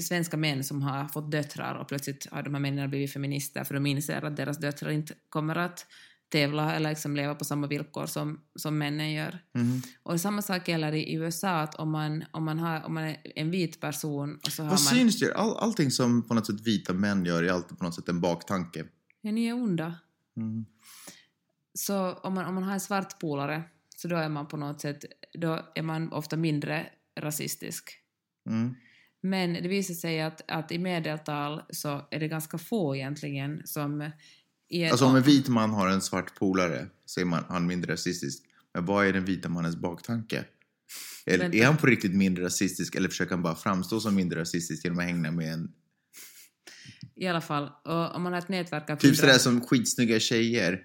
svenska 0.00 0.36
män 0.36 0.64
som 0.64 0.82
har 0.82 1.08
fått 1.08 1.30
döttrar 1.30 1.74
och 1.74 1.88
plötsligt 1.88 2.26
har 2.30 2.42
de 2.42 2.54
här 2.54 2.60
männen 2.60 2.90
blivit 2.90 3.12
feminister 3.12 3.64
för 3.64 3.74
de 3.74 3.86
inser 3.86 4.24
att 4.24 4.36
deras 4.36 4.58
döttrar 4.58 4.90
inte 4.90 5.14
kommer 5.28 5.56
att 5.56 5.86
tävla 6.28 6.74
eller 6.74 6.90
liksom 6.90 7.16
leva 7.16 7.34
på 7.34 7.44
samma 7.44 7.66
villkor 7.66 8.06
som, 8.06 8.40
som 8.54 8.78
männen 8.78 9.12
gör. 9.12 9.38
Mm. 9.54 9.82
Och 10.02 10.20
samma 10.20 10.42
sak 10.42 10.68
gäller 10.68 10.92
i 10.92 11.14
USA, 11.14 11.60
att 11.60 11.74
om 11.74 11.90
man, 11.90 12.24
om 12.30 12.44
man, 12.44 12.58
har, 12.58 12.84
om 12.84 12.94
man 12.94 13.04
är 13.04 13.16
en 13.34 13.50
vit 13.50 13.80
person 13.80 14.38
och 14.44 14.52
så 14.52 14.62
har 14.62 14.70
Vad 14.70 14.80
man... 14.84 14.94
syns 14.94 15.18
det? 15.18 15.34
All, 15.34 15.56
allting 15.56 15.90
som 15.90 16.28
på 16.28 16.34
något 16.34 16.46
sätt 16.46 16.60
vita 16.60 16.92
män 16.92 17.24
gör 17.24 17.42
är 17.42 17.52
alltid 17.52 17.78
på 17.78 17.84
något 17.84 17.94
sätt 17.94 18.08
en 18.08 18.20
baktanke. 18.20 18.84
Ja, 19.20 19.32
ni 19.32 19.46
är 19.46 19.54
onda. 19.54 19.94
Mm. 20.36 20.66
Så 21.74 22.12
om 22.12 22.34
man, 22.34 22.46
om 22.46 22.54
man 22.54 22.64
har 22.64 22.72
en 22.72 22.80
svart 22.80 23.20
polare 23.20 23.62
så 23.96 24.08
då 24.08 24.16
är 24.16 24.28
man 24.28 24.48
på 24.48 24.56
något 24.56 24.80
sätt, 24.80 25.04
då 25.34 25.72
är 25.74 25.82
man 25.82 26.12
ofta 26.12 26.36
mindre 26.36 26.86
rasistisk. 27.20 27.90
Mm. 28.46 28.74
Men 29.20 29.52
det 29.52 29.68
visar 29.68 29.94
sig 29.94 30.20
att, 30.20 30.50
att 30.50 30.72
i 30.72 30.78
medeltal 30.78 31.62
så 31.70 32.06
är 32.10 32.20
det 32.20 32.28
ganska 32.28 32.58
få 32.58 32.96
egentligen 32.96 33.62
som... 33.64 34.10
En, 34.68 34.90
Alltså 34.90 35.04
om 35.04 35.16
en 35.16 35.22
vit 35.22 35.48
man 35.48 35.70
har 35.70 35.88
en 35.88 36.00
svart 36.00 36.34
polare 36.34 36.86
så 37.04 37.20
är 37.20 37.24
man, 37.24 37.44
han 37.48 37.66
mindre 37.66 37.92
rasistisk. 37.92 38.42
Men 38.74 38.84
vad 38.84 39.06
är 39.06 39.12
den 39.12 39.24
vita 39.24 39.48
mannens 39.48 39.76
baktanke? 39.76 40.44
Eller 41.26 41.44
Vänta. 41.44 41.58
är 41.58 41.66
han 41.66 41.76
på 41.76 41.86
riktigt 41.86 42.14
mindre 42.14 42.44
rasistisk 42.44 42.94
eller 42.94 43.08
försöker 43.08 43.30
han 43.30 43.42
bara 43.42 43.54
framstå 43.54 44.00
som 44.00 44.14
mindre 44.14 44.40
rasistisk 44.40 44.84
genom 44.84 44.98
att 44.98 45.04
hänga 45.04 45.30
med 45.30 45.52
en... 45.52 45.72
I 47.14 47.26
alla 47.26 47.40
fall, 47.40 47.70
om 48.14 48.22
man 48.22 48.32
har 48.32 48.38
ett 48.38 48.48
nätverk 48.48 48.90
av 48.90 48.96
Typ 48.96 49.16
sådär 49.16 49.38
som 49.38 49.60
skitsnygga 49.60 50.20
tjejer 50.20 50.82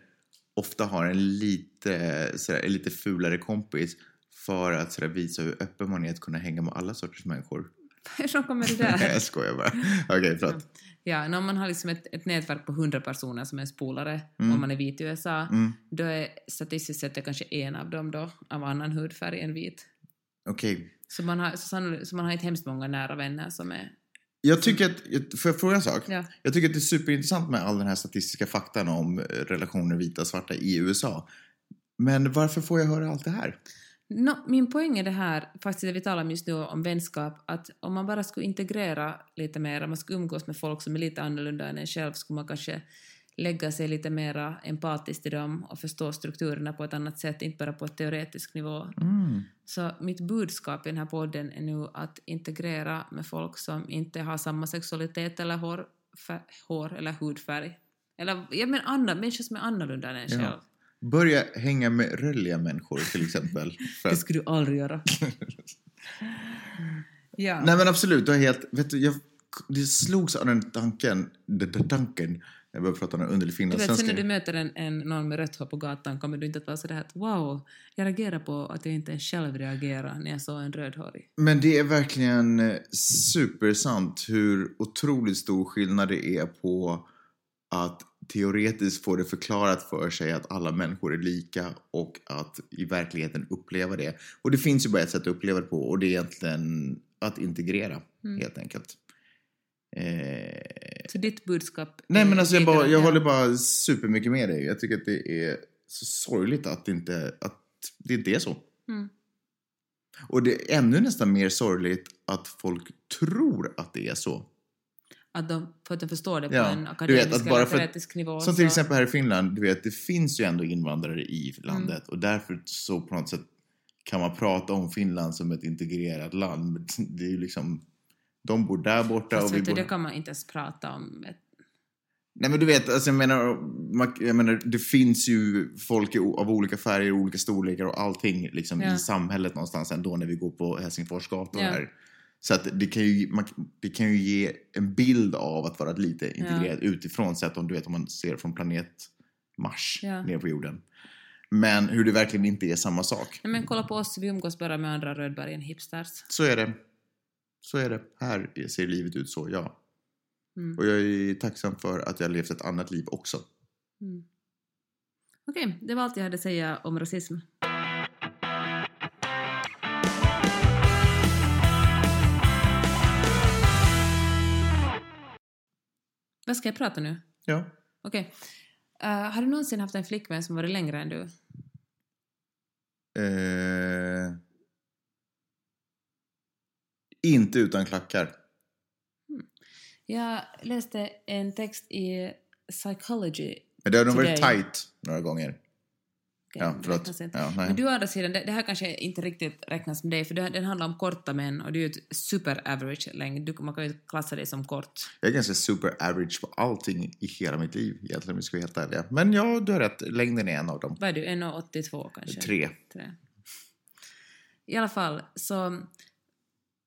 ofta 0.53 0.85
har 0.85 1.05
en 1.05 1.37
lite, 1.37 2.31
sådär, 2.35 2.59
en 2.59 2.73
lite 2.73 2.89
fulare 2.89 3.37
kompis 3.37 3.95
för 4.45 4.71
att 4.71 4.93
sådär, 4.93 5.07
visa 5.07 5.41
hur 5.41 5.51
öppen 5.59 5.89
man 5.89 6.05
är 6.05 6.09
att 6.09 6.19
kunna 6.19 6.37
hänga 6.37 6.61
med 6.61 6.73
alla 6.73 6.93
sorters 6.93 7.25
människor. 7.25 7.67
Hur 8.17 8.43
kommer 8.43 8.67
det 8.67 8.83
Nej, 8.83 8.99
där? 8.99 9.09
jag 9.13 9.21
skojar 9.21 9.53
bara. 9.53 9.71
Okej, 10.17 10.37
förlåt. 10.39 10.79
Ja, 11.03 11.27
när 11.27 11.41
man 11.41 11.57
har 11.57 11.67
liksom 11.67 11.89
ett, 11.89 12.07
ett 12.11 12.25
nätverk 12.25 12.65
på 12.65 12.71
100 12.71 13.01
personer 13.01 13.45
som 13.45 13.59
är 13.59 13.65
spolare, 13.65 14.21
Mm. 14.39 14.53
om 14.53 14.61
man 14.61 14.71
är 14.71 14.75
vit 14.75 15.01
i 15.01 15.03
USA, 15.03 15.47
Mm. 15.51 15.73
då 15.91 16.03
är 16.03 16.27
statistiskt 16.47 16.99
sett 16.99 17.25
kanske 17.25 17.43
en 17.45 17.75
av 17.75 17.89
dem 17.89 18.11
då 18.11 18.31
av 18.49 18.63
annan 18.63 18.91
hudfärg 18.91 19.41
än 19.41 19.53
vit. 19.53 19.85
Okej. 20.49 20.93
Så 21.07 21.23
man 21.23 21.39
har, 21.39 21.51
så, 21.51 22.05
så 22.05 22.15
man 22.15 22.25
har 22.25 22.31
inte 22.31 22.45
hemskt 22.45 22.65
många 22.65 22.87
nära 22.87 23.15
vänner 23.15 23.49
som 23.49 23.71
är... 23.71 23.91
Jag 24.41 24.61
tycker 24.61 24.85
att, 24.85 25.39
får 25.39 25.51
jag 25.51 25.59
fråga 25.59 25.75
en 25.75 25.81
sak? 25.81 26.03
Ja. 26.07 26.25
Jag 26.41 26.53
tycker 26.53 26.67
att 26.67 26.73
det 26.73 26.77
är 26.79 26.81
superintressant 26.81 27.49
med 27.49 27.61
all 27.61 27.77
den 27.77 27.87
här 27.87 27.95
statistiska 27.95 28.45
faktan 28.45 28.87
om 28.87 29.19
eh, 29.19 29.23
relationer 29.25 29.95
vita 29.95 30.21
och 30.21 30.27
svarta 30.27 30.53
i 30.53 30.77
USA. 30.77 31.27
Men 31.97 32.31
varför 32.31 32.61
får 32.61 32.79
jag 32.79 32.87
höra 32.87 33.09
allt 33.09 33.23
det 33.25 33.31
här? 33.31 33.57
Nå, 34.13 34.37
min 34.47 34.71
poäng 34.71 34.97
är 34.97 35.03
det 35.03 35.11
här, 35.11 35.49
faktiskt 35.61 35.81
det 35.81 35.91
vi 35.91 36.01
talar 36.01 36.23
om 36.23 36.31
just 36.31 36.47
nu 36.47 36.53
om 36.53 36.83
vänskap, 36.83 37.43
att 37.45 37.69
om 37.79 37.93
man 37.93 38.05
bara 38.07 38.23
skulle 38.23 38.45
integrera 38.45 39.15
lite 39.35 39.59
mer, 39.59 39.83
om 39.83 39.89
man 39.89 39.97
skulle 39.97 40.19
umgås 40.19 40.47
med 40.47 40.57
folk 40.57 40.81
som 40.81 40.95
är 40.95 40.99
lite 40.99 41.21
annorlunda 41.21 41.65
än 41.65 41.77
en 41.77 41.87
själv, 41.87 42.13
skulle 42.13 42.35
man 42.35 42.47
kanske 42.47 42.81
lägga 43.37 43.71
sig 43.71 43.87
lite 43.87 44.09
mer 44.09 44.59
empatiskt 44.63 45.25
i 45.25 45.29
dem 45.29 45.63
och 45.69 45.79
förstå 45.79 46.13
strukturerna 46.13 46.73
på 46.73 46.83
ett 46.83 46.93
annat 46.93 47.19
sätt, 47.19 47.41
inte 47.41 47.57
bara 47.57 47.73
på 47.73 47.85
ett 47.85 47.97
teoretisk 47.97 48.53
nivå. 48.53 48.87
Mm. 49.01 49.41
Så 49.65 49.91
mitt 49.99 50.21
budskap 50.21 50.87
i 50.87 50.89
den 50.89 50.97
här 50.97 51.05
podden 51.05 51.51
är 51.51 51.61
nu 51.61 51.87
att 51.93 52.19
integrera 52.25 53.05
med 53.11 53.25
folk 53.25 53.57
som 53.57 53.89
inte 53.89 54.21
har 54.21 54.37
samma 54.37 54.67
sexualitet 54.67 55.39
eller 55.39 55.57
hår, 55.57 55.85
hår 56.67 56.93
eller 56.97 57.11
hudfärg. 57.11 57.77
Eller 58.17 58.45
jag 58.51 58.69
menar 58.69 58.85
andra, 58.85 59.15
människor 59.15 59.43
som 59.43 59.55
är 59.55 59.61
annorlunda 59.61 60.09
än 60.09 60.15
en 60.15 60.27
Ja. 60.29 60.37
själv. 60.37 60.59
Börja 61.01 61.43
hänga 61.55 61.89
med 61.89 62.19
rölliga 62.19 62.57
människor 62.57 62.99
till 63.11 63.25
exempel. 63.25 63.77
Det 64.03 64.15
skulle 64.15 64.39
du 64.39 64.43
aldrig 64.45 64.77
göra. 64.77 65.01
ja. 67.37 67.61
nej 67.65 67.77
men 67.77 67.87
absolut, 67.87 68.25
du 68.25 68.31
har 68.31 68.39
helt... 68.39 68.65
Vet 68.71 68.89
du, 68.89 68.99
jag, 68.99 69.13
det 69.69 69.85
slogs 69.85 70.35
av 70.35 70.45
den 70.45 70.71
tanken, 70.71 71.29
den 71.45 71.71
den 71.71 71.87
tanken, 71.87 72.41
jag 72.71 72.83
börjar 72.83 72.95
prata 72.95 73.17
om 73.17 73.23
underlig 73.23 73.45
vet, 73.45 73.55
sen 73.55 73.67
när 73.69 73.77
finlandssvenska. 73.77 74.15
du 74.15 74.23
möter 74.23 74.53
en, 74.53 74.71
en, 74.75 74.99
någon 74.99 75.27
med 75.27 75.37
rött 75.37 75.55
hår 75.55 75.65
på 75.65 75.77
gatan 75.77 76.19
kommer 76.19 76.37
du 76.37 76.45
inte 76.45 76.59
att 76.59 76.67
vara 76.67 76.77
sådär 76.77 76.99
att 76.99 77.15
wow, 77.15 77.61
jag 77.95 78.05
reagerar 78.05 78.39
på 78.39 78.65
att 78.65 78.85
jag 78.85 78.95
inte 78.95 79.11
ens 79.11 79.23
själv 79.23 79.57
reagerar 79.57 80.19
när 80.19 80.31
jag 80.31 80.41
såg 80.41 80.61
en 80.61 80.73
rödhårig. 80.73 81.29
Men 81.37 81.61
det 81.61 81.77
är 81.77 81.83
verkligen 81.83 82.59
eh, 82.59 82.75
supersant 83.33 84.25
hur 84.29 84.75
otroligt 84.79 85.37
stor 85.37 85.65
skillnad 85.65 86.09
det 86.09 86.37
är 86.37 86.45
på 86.45 87.07
att 87.75 88.01
teoretiskt 88.33 89.03
få 89.03 89.15
det 89.15 89.25
förklarat 89.25 89.89
för 89.89 90.09
sig 90.09 90.31
att 90.31 90.51
alla 90.51 90.71
människor 90.71 91.13
är 91.13 91.17
lika 91.17 91.69
och 91.91 92.19
att 92.25 92.59
i 92.69 92.85
verkligheten 92.85 93.47
uppleva 93.49 93.95
det. 93.95 94.15
Och 94.41 94.51
det 94.51 94.57
finns 94.57 94.85
ju 94.85 94.89
bara 94.89 95.01
ett 95.01 95.09
sätt 95.09 95.21
att 95.21 95.27
uppleva 95.27 95.61
det 95.61 95.67
på 95.67 95.89
och 95.89 95.99
det 95.99 96.05
är 96.05 96.09
egentligen 96.09 96.99
att 97.19 97.37
integrera 97.37 98.01
Mm. 98.23 98.39
helt 98.41 98.57
enkelt. 98.57 98.97
Eh, 99.95 101.05
Så 101.09 101.17
ditt 101.17 101.45
budskap 101.45 102.01
nej 102.07 102.25
men 102.25 102.39
alltså 102.39 102.55
jag, 102.55 102.65
bara, 102.65 102.81
jag 102.87 102.89
ja. 102.91 102.99
håller 102.99 103.19
bara 103.21 103.57
supermycket 103.57 104.31
med 104.31 104.49
dig. 104.49 104.65
Jag 104.65 104.79
tycker 104.79 104.97
att 104.97 105.05
det 105.05 105.45
är 105.45 105.57
så 105.87 106.05
sorgligt 106.05 106.67
att 106.67 106.85
det 106.85 106.91
inte, 106.91 107.35
att 107.41 107.59
det 107.97 108.13
inte 108.13 108.31
är 108.31 108.39
så. 108.39 108.57
Mm. 108.89 109.09
Och 110.27 110.43
det 110.43 110.71
är 110.71 110.77
ännu 110.77 110.99
nästan 111.01 111.33
mer 111.33 111.49
sorgligt 111.49 112.07
att 112.25 112.47
folk 112.47 112.91
tror 113.19 113.73
att 113.77 113.93
det 113.93 114.07
är 114.07 114.15
så. 114.15 114.45
Att 115.33 115.49
de, 115.49 115.67
för 115.87 115.93
att 115.93 115.99
de 115.99 116.09
förstår 116.09 116.41
det 116.41 116.49
på 116.49 116.55
Ja, 116.55 116.67
en 116.69 116.77
du 116.77 116.83
vet, 116.83 116.91
akademisk 116.91 117.35
att 117.35 117.45
bara 117.45 117.55
eller 117.55 117.65
för 117.65 117.77
teoretisk 117.77 118.15
nivå. 118.15 118.39
Som 118.39 118.55
till 118.55 118.63
så- 118.63 118.67
exempel 118.67 118.95
här 118.97 119.03
i 119.03 119.07
Finland, 119.07 119.55
du 119.55 119.61
vet, 119.61 119.83
det 119.83 119.91
finns 119.91 120.39
ju 120.39 120.45
ändå 120.45 120.63
invandrare 120.63 121.21
i 121.21 121.53
Mm. 121.57 121.73
landet 121.75 122.07
och 122.07 122.19
därför 122.19 122.61
så 122.65 123.01
på 123.01 123.15
något 123.15 123.29
sätt 123.29 123.41
kan 124.03 124.19
man 124.19 124.35
prata 124.35 124.73
om 124.73 124.89
Finland 124.89 125.35
som 125.35 125.51
ett 125.51 125.63
integrerat 125.63 126.33
land. 126.33 126.73
Men 126.73 126.85
Det 127.15 127.23
är 127.23 127.29
ju 127.29 127.37
liksom, 127.37 127.81
de 128.47 128.65
bor 128.65 128.77
där 128.77 129.03
borta 129.03 129.39
Fast 129.39 129.51
och 129.53 129.57
vi 129.57 129.61
bor... 129.61 129.75
det 129.75 129.83
kan 129.83 130.01
man 130.01 130.11
inte 130.13 130.29
ens 130.29 130.47
prata 130.47 130.91
om. 130.91 131.25
Nej 132.35 132.49
men 132.49 132.59
du 132.59 132.65
vet, 132.65 132.89
alltså 132.89 133.09
jag 133.09 133.15
menar, 133.17 133.57
jag 134.19 134.35
menar, 134.35 134.59
det 134.65 134.79
finns 134.79 135.29
ju 135.29 135.75
folk 135.77 136.15
av 136.15 136.49
olika 136.51 136.77
färger, 136.77 137.11
olika 137.11 137.37
storlekar 137.37 137.85
och 137.85 137.99
allting 138.01 138.49
liksom 138.53 138.81
Ja. 138.81 138.95
i 138.95 138.97
samhället 138.97 139.55
någonstans 139.55 139.91
ändå 139.91 140.17
när 140.17 140.25
vi 140.25 140.35
går 140.35 140.51
på 140.51 140.77
Helsingfors 140.77 141.27
gator 141.27 141.61
Ja. 141.61 141.67
här. 141.69 141.89
Så 142.43 142.53
att 142.53 142.79
det 142.79 142.87
kan, 142.87 143.03
ju, 143.03 143.27
man, 143.27 143.45
det 143.79 143.89
kan 143.89 144.09
ju 144.09 144.17
ge 144.17 144.51
en 144.73 144.93
bild 144.93 145.35
av 145.35 145.65
att 145.65 145.79
vara 145.79 145.91
lite 145.91 146.37
integrerat 146.37 146.79
utifrån 146.79 147.35
sett 147.35 147.57
om 147.57 147.67
du 147.67 147.73
vet 147.73 147.85
om 147.85 147.91
man 147.91 148.07
ser 148.07 148.37
från 148.37 148.53
planet 148.53 148.91
Mars 149.57 149.99
Ja. 150.03 150.23
ner 150.23 150.37
på 150.37 150.47
jorden. 150.47 150.81
Men 151.49 151.89
hur 151.89 152.03
det 152.03 152.11
verkligen 152.11 152.45
inte 152.45 152.65
är 152.65 152.75
samma 152.75 153.03
sak. 153.03 153.39
Nej, 153.43 153.51
men 153.51 153.65
kolla 153.65 153.83
på 153.83 153.95
oss, 153.95 154.17
vi 154.17 154.27
umgås 154.27 154.59
bara 154.59 154.77
med 154.77 154.93
andra 154.93 155.13
Rödbergen-hipsters. 155.13 156.23
Så 156.29 156.43
är 156.43 156.55
det. 156.55 156.73
Så 157.61 157.77
är 157.77 157.89
det. 157.89 158.01
Här 158.19 158.67
ser 158.67 158.87
livet 158.87 159.15
ut 159.15 159.29
så, 159.29 159.49
ja. 159.51 159.81
Mm. 160.57 160.77
Och 160.77 160.85
jag 160.85 161.01
är 161.01 161.33
tacksam 161.33 161.75
för 161.75 161.99
att 161.99 162.19
jag 162.19 162.31
levt 162.31 162.51
ett 162.51 162.61
annat 162.61 162.91
liv 162.91 163.03
också. 163.07 163.37
Mm. 164.01 164.23
Okej, 165.47 165.77
det 165.81 165.95
var 165.95 166.03
allt 166.03 166.17
jag 166.17 166.23
hade 166.23 166.35
att 166.35 166.41
säga 166.41 166.77
om 166.83 166.99
rasism. 166.99 167.35
Vad 176.51 176.57
ska 176.57 176.67
jag 176.67 176.75
prata 176.75 177.01
nu? 177.01 177.21
Ja. 177.45 177.65
Okej. 178.01 178.33
Eh, 179.03 179.09
har 179.09 179.41
du 179.41 179.47
någonsin 179.47 179.79
haft 179.79 179.95
en 179.95 180.03
flickvän 180.03 180.43
som 180.43 180.55
varit 180.55 180.71
längre 180.71 181.01
än 181.01 181.09
du? 181.09 181.21
Eh, 183.19 184.33
inte 187.23 187.59
utan 187.59 187.85
klackar. 187.85 188.35
Jag 190.05 190.41
läste 190.61 191.09
en 191.25 191.55
text 191.55 191.91
i 191.91 192.33
Psychology. 192.71 193.55
Men 193.83 193.91
det 193.91 193.97
har 193.97 194.05
nog 194.05 194.15
varit 194.15 194.41
tight 194.41 194.87
några 195.07 195.21
gånger. 195.21 195.60
Okej, 196.55 196.61
Ja, 196.61 196.75
förlåt. 196.81 197.33
Ja. 197.33 197.53
Men 197.55 197.75
du 197.75 197.85
å 197.85 197.89
andra 197.89 198.07
sidan, 198.07 198.33
det, 198.33 198.43
det 198.45 198.51
här 198.51 198.61
kanske 198.61 198.95
inte 198.95 199.21
riktigt 199.21 199.63
räknas 199.67 200.03
med 200.03 200.11
dig, 200.11 200.25
för 200.25 200.35
det, 200.35 200.49
den 200.49 200.65
handlar 200.65 200.85
om 200.85 200.97
korta 200.97 201.33
män 201.33 201.61
och 201.61 201.71
det 201.71 201.79
är 201.79 201.81
ju 201.81 201.85
ett 201.85 202.15
super 202.15 202.61
average 202.65 203.07
längd. 203.13 203.45
Du, 203.45 203.53
man 203.59 203.73
kan 203.73 203.83
ju 203.83 203.93
klassa 204.07 204.35
dig 204.35 204.45
som 204.45 204.65
kort. 204.65 205.01
Jag 205.21 205.29
är 205.29 205.33
ganska 205.33 205.53
super 205.53 206.09
average 206.09 206.41
på 206.41 206.47
allting 206.47 207.15
i 207.19 207.27
hela 207.27 207.57
mitt 207.57 207.75
liv 207.75 207.97
egentligen 208.03 208.31
om 208.31 208.35
vi 208.35 208.41
ska 208.41 208.57
vara 208.57 208.61
helt 208.61 208.77
ärliga. 208.77 209.05
Men 209.09 209.33
ja, 209.33 209.59
du 209.59 209.71
har 209.71 209.79
rätt. 209.79 210.01
Längden 210.01 210.47
är 210.47 210.59
en 210.59 210.69
av 210.69 210.79
dem. 210.79 210.97
Vad 210.99 211.09
är 211.09 211.13
du? 211.13 211.25
1,82 211.25 212.11
kanske? 212.13 212.41
Tre. 212.41 212.69
Tre. 212.93 213.11
I 214.65 214.77
alla 214.77 214.89
fall 214.89 215.21
så, 215.35 215.81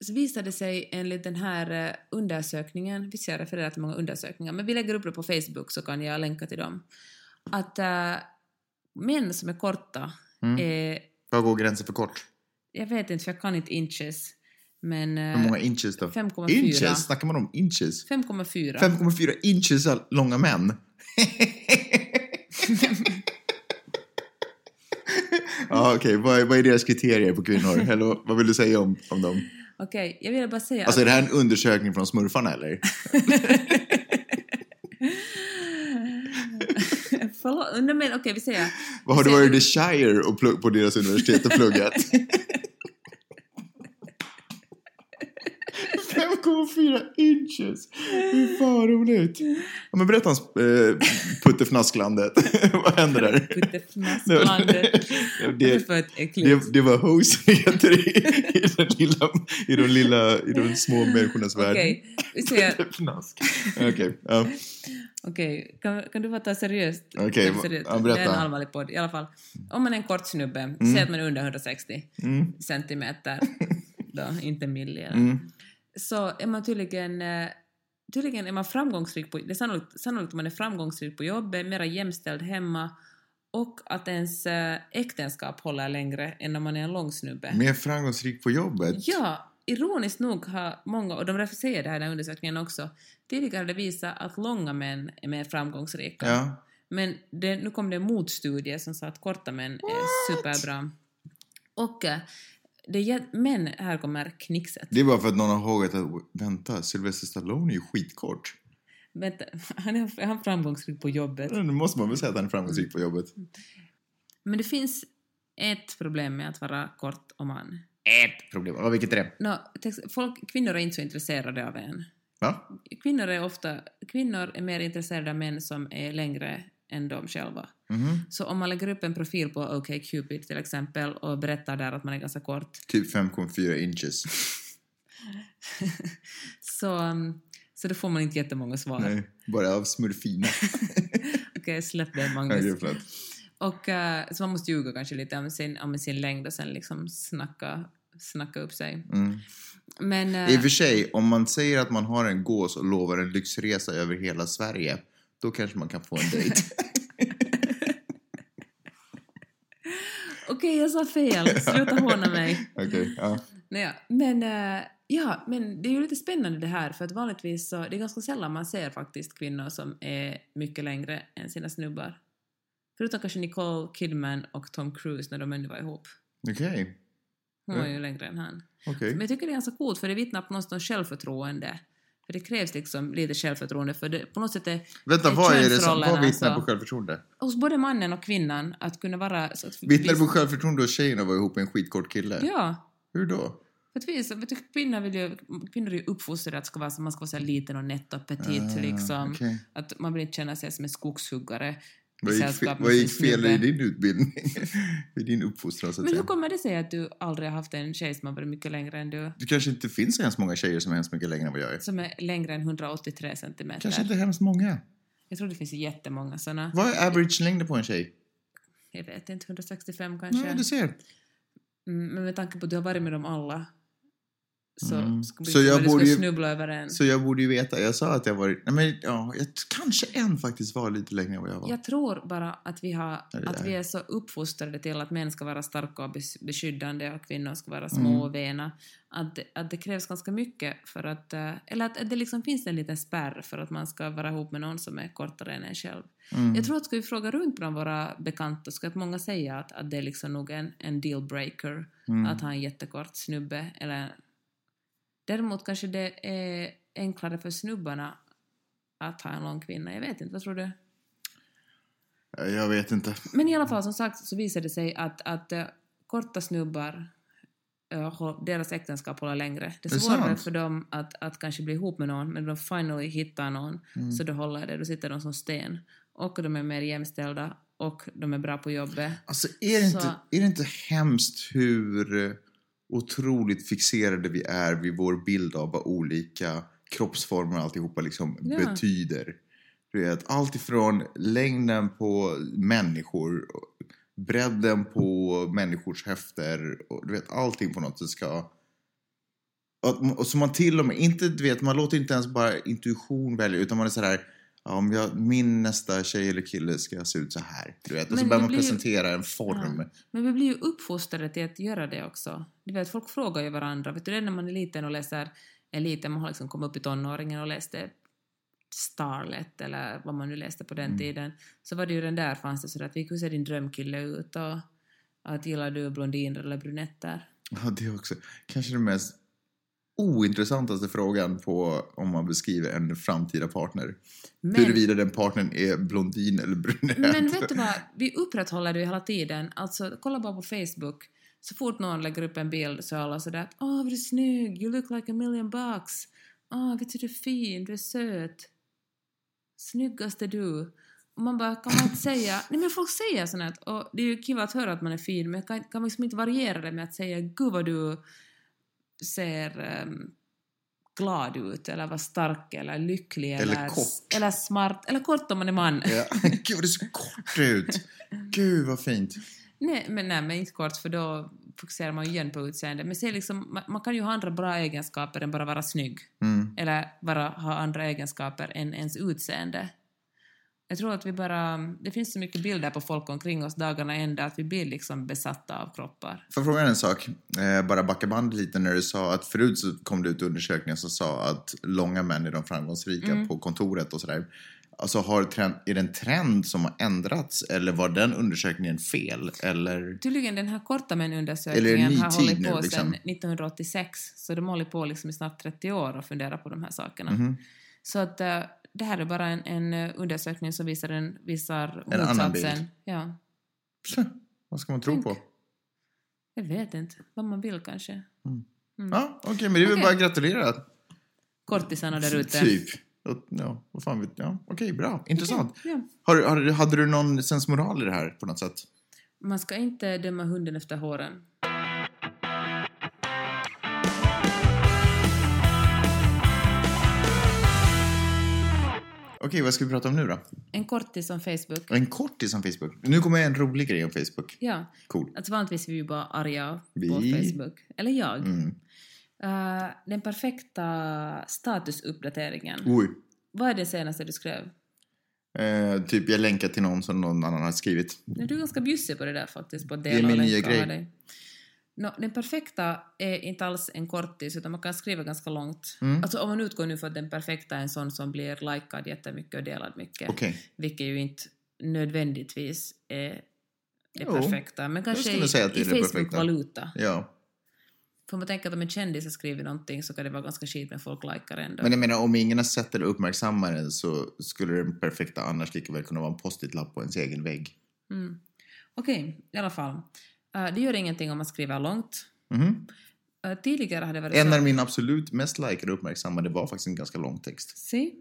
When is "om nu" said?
439.89-440.07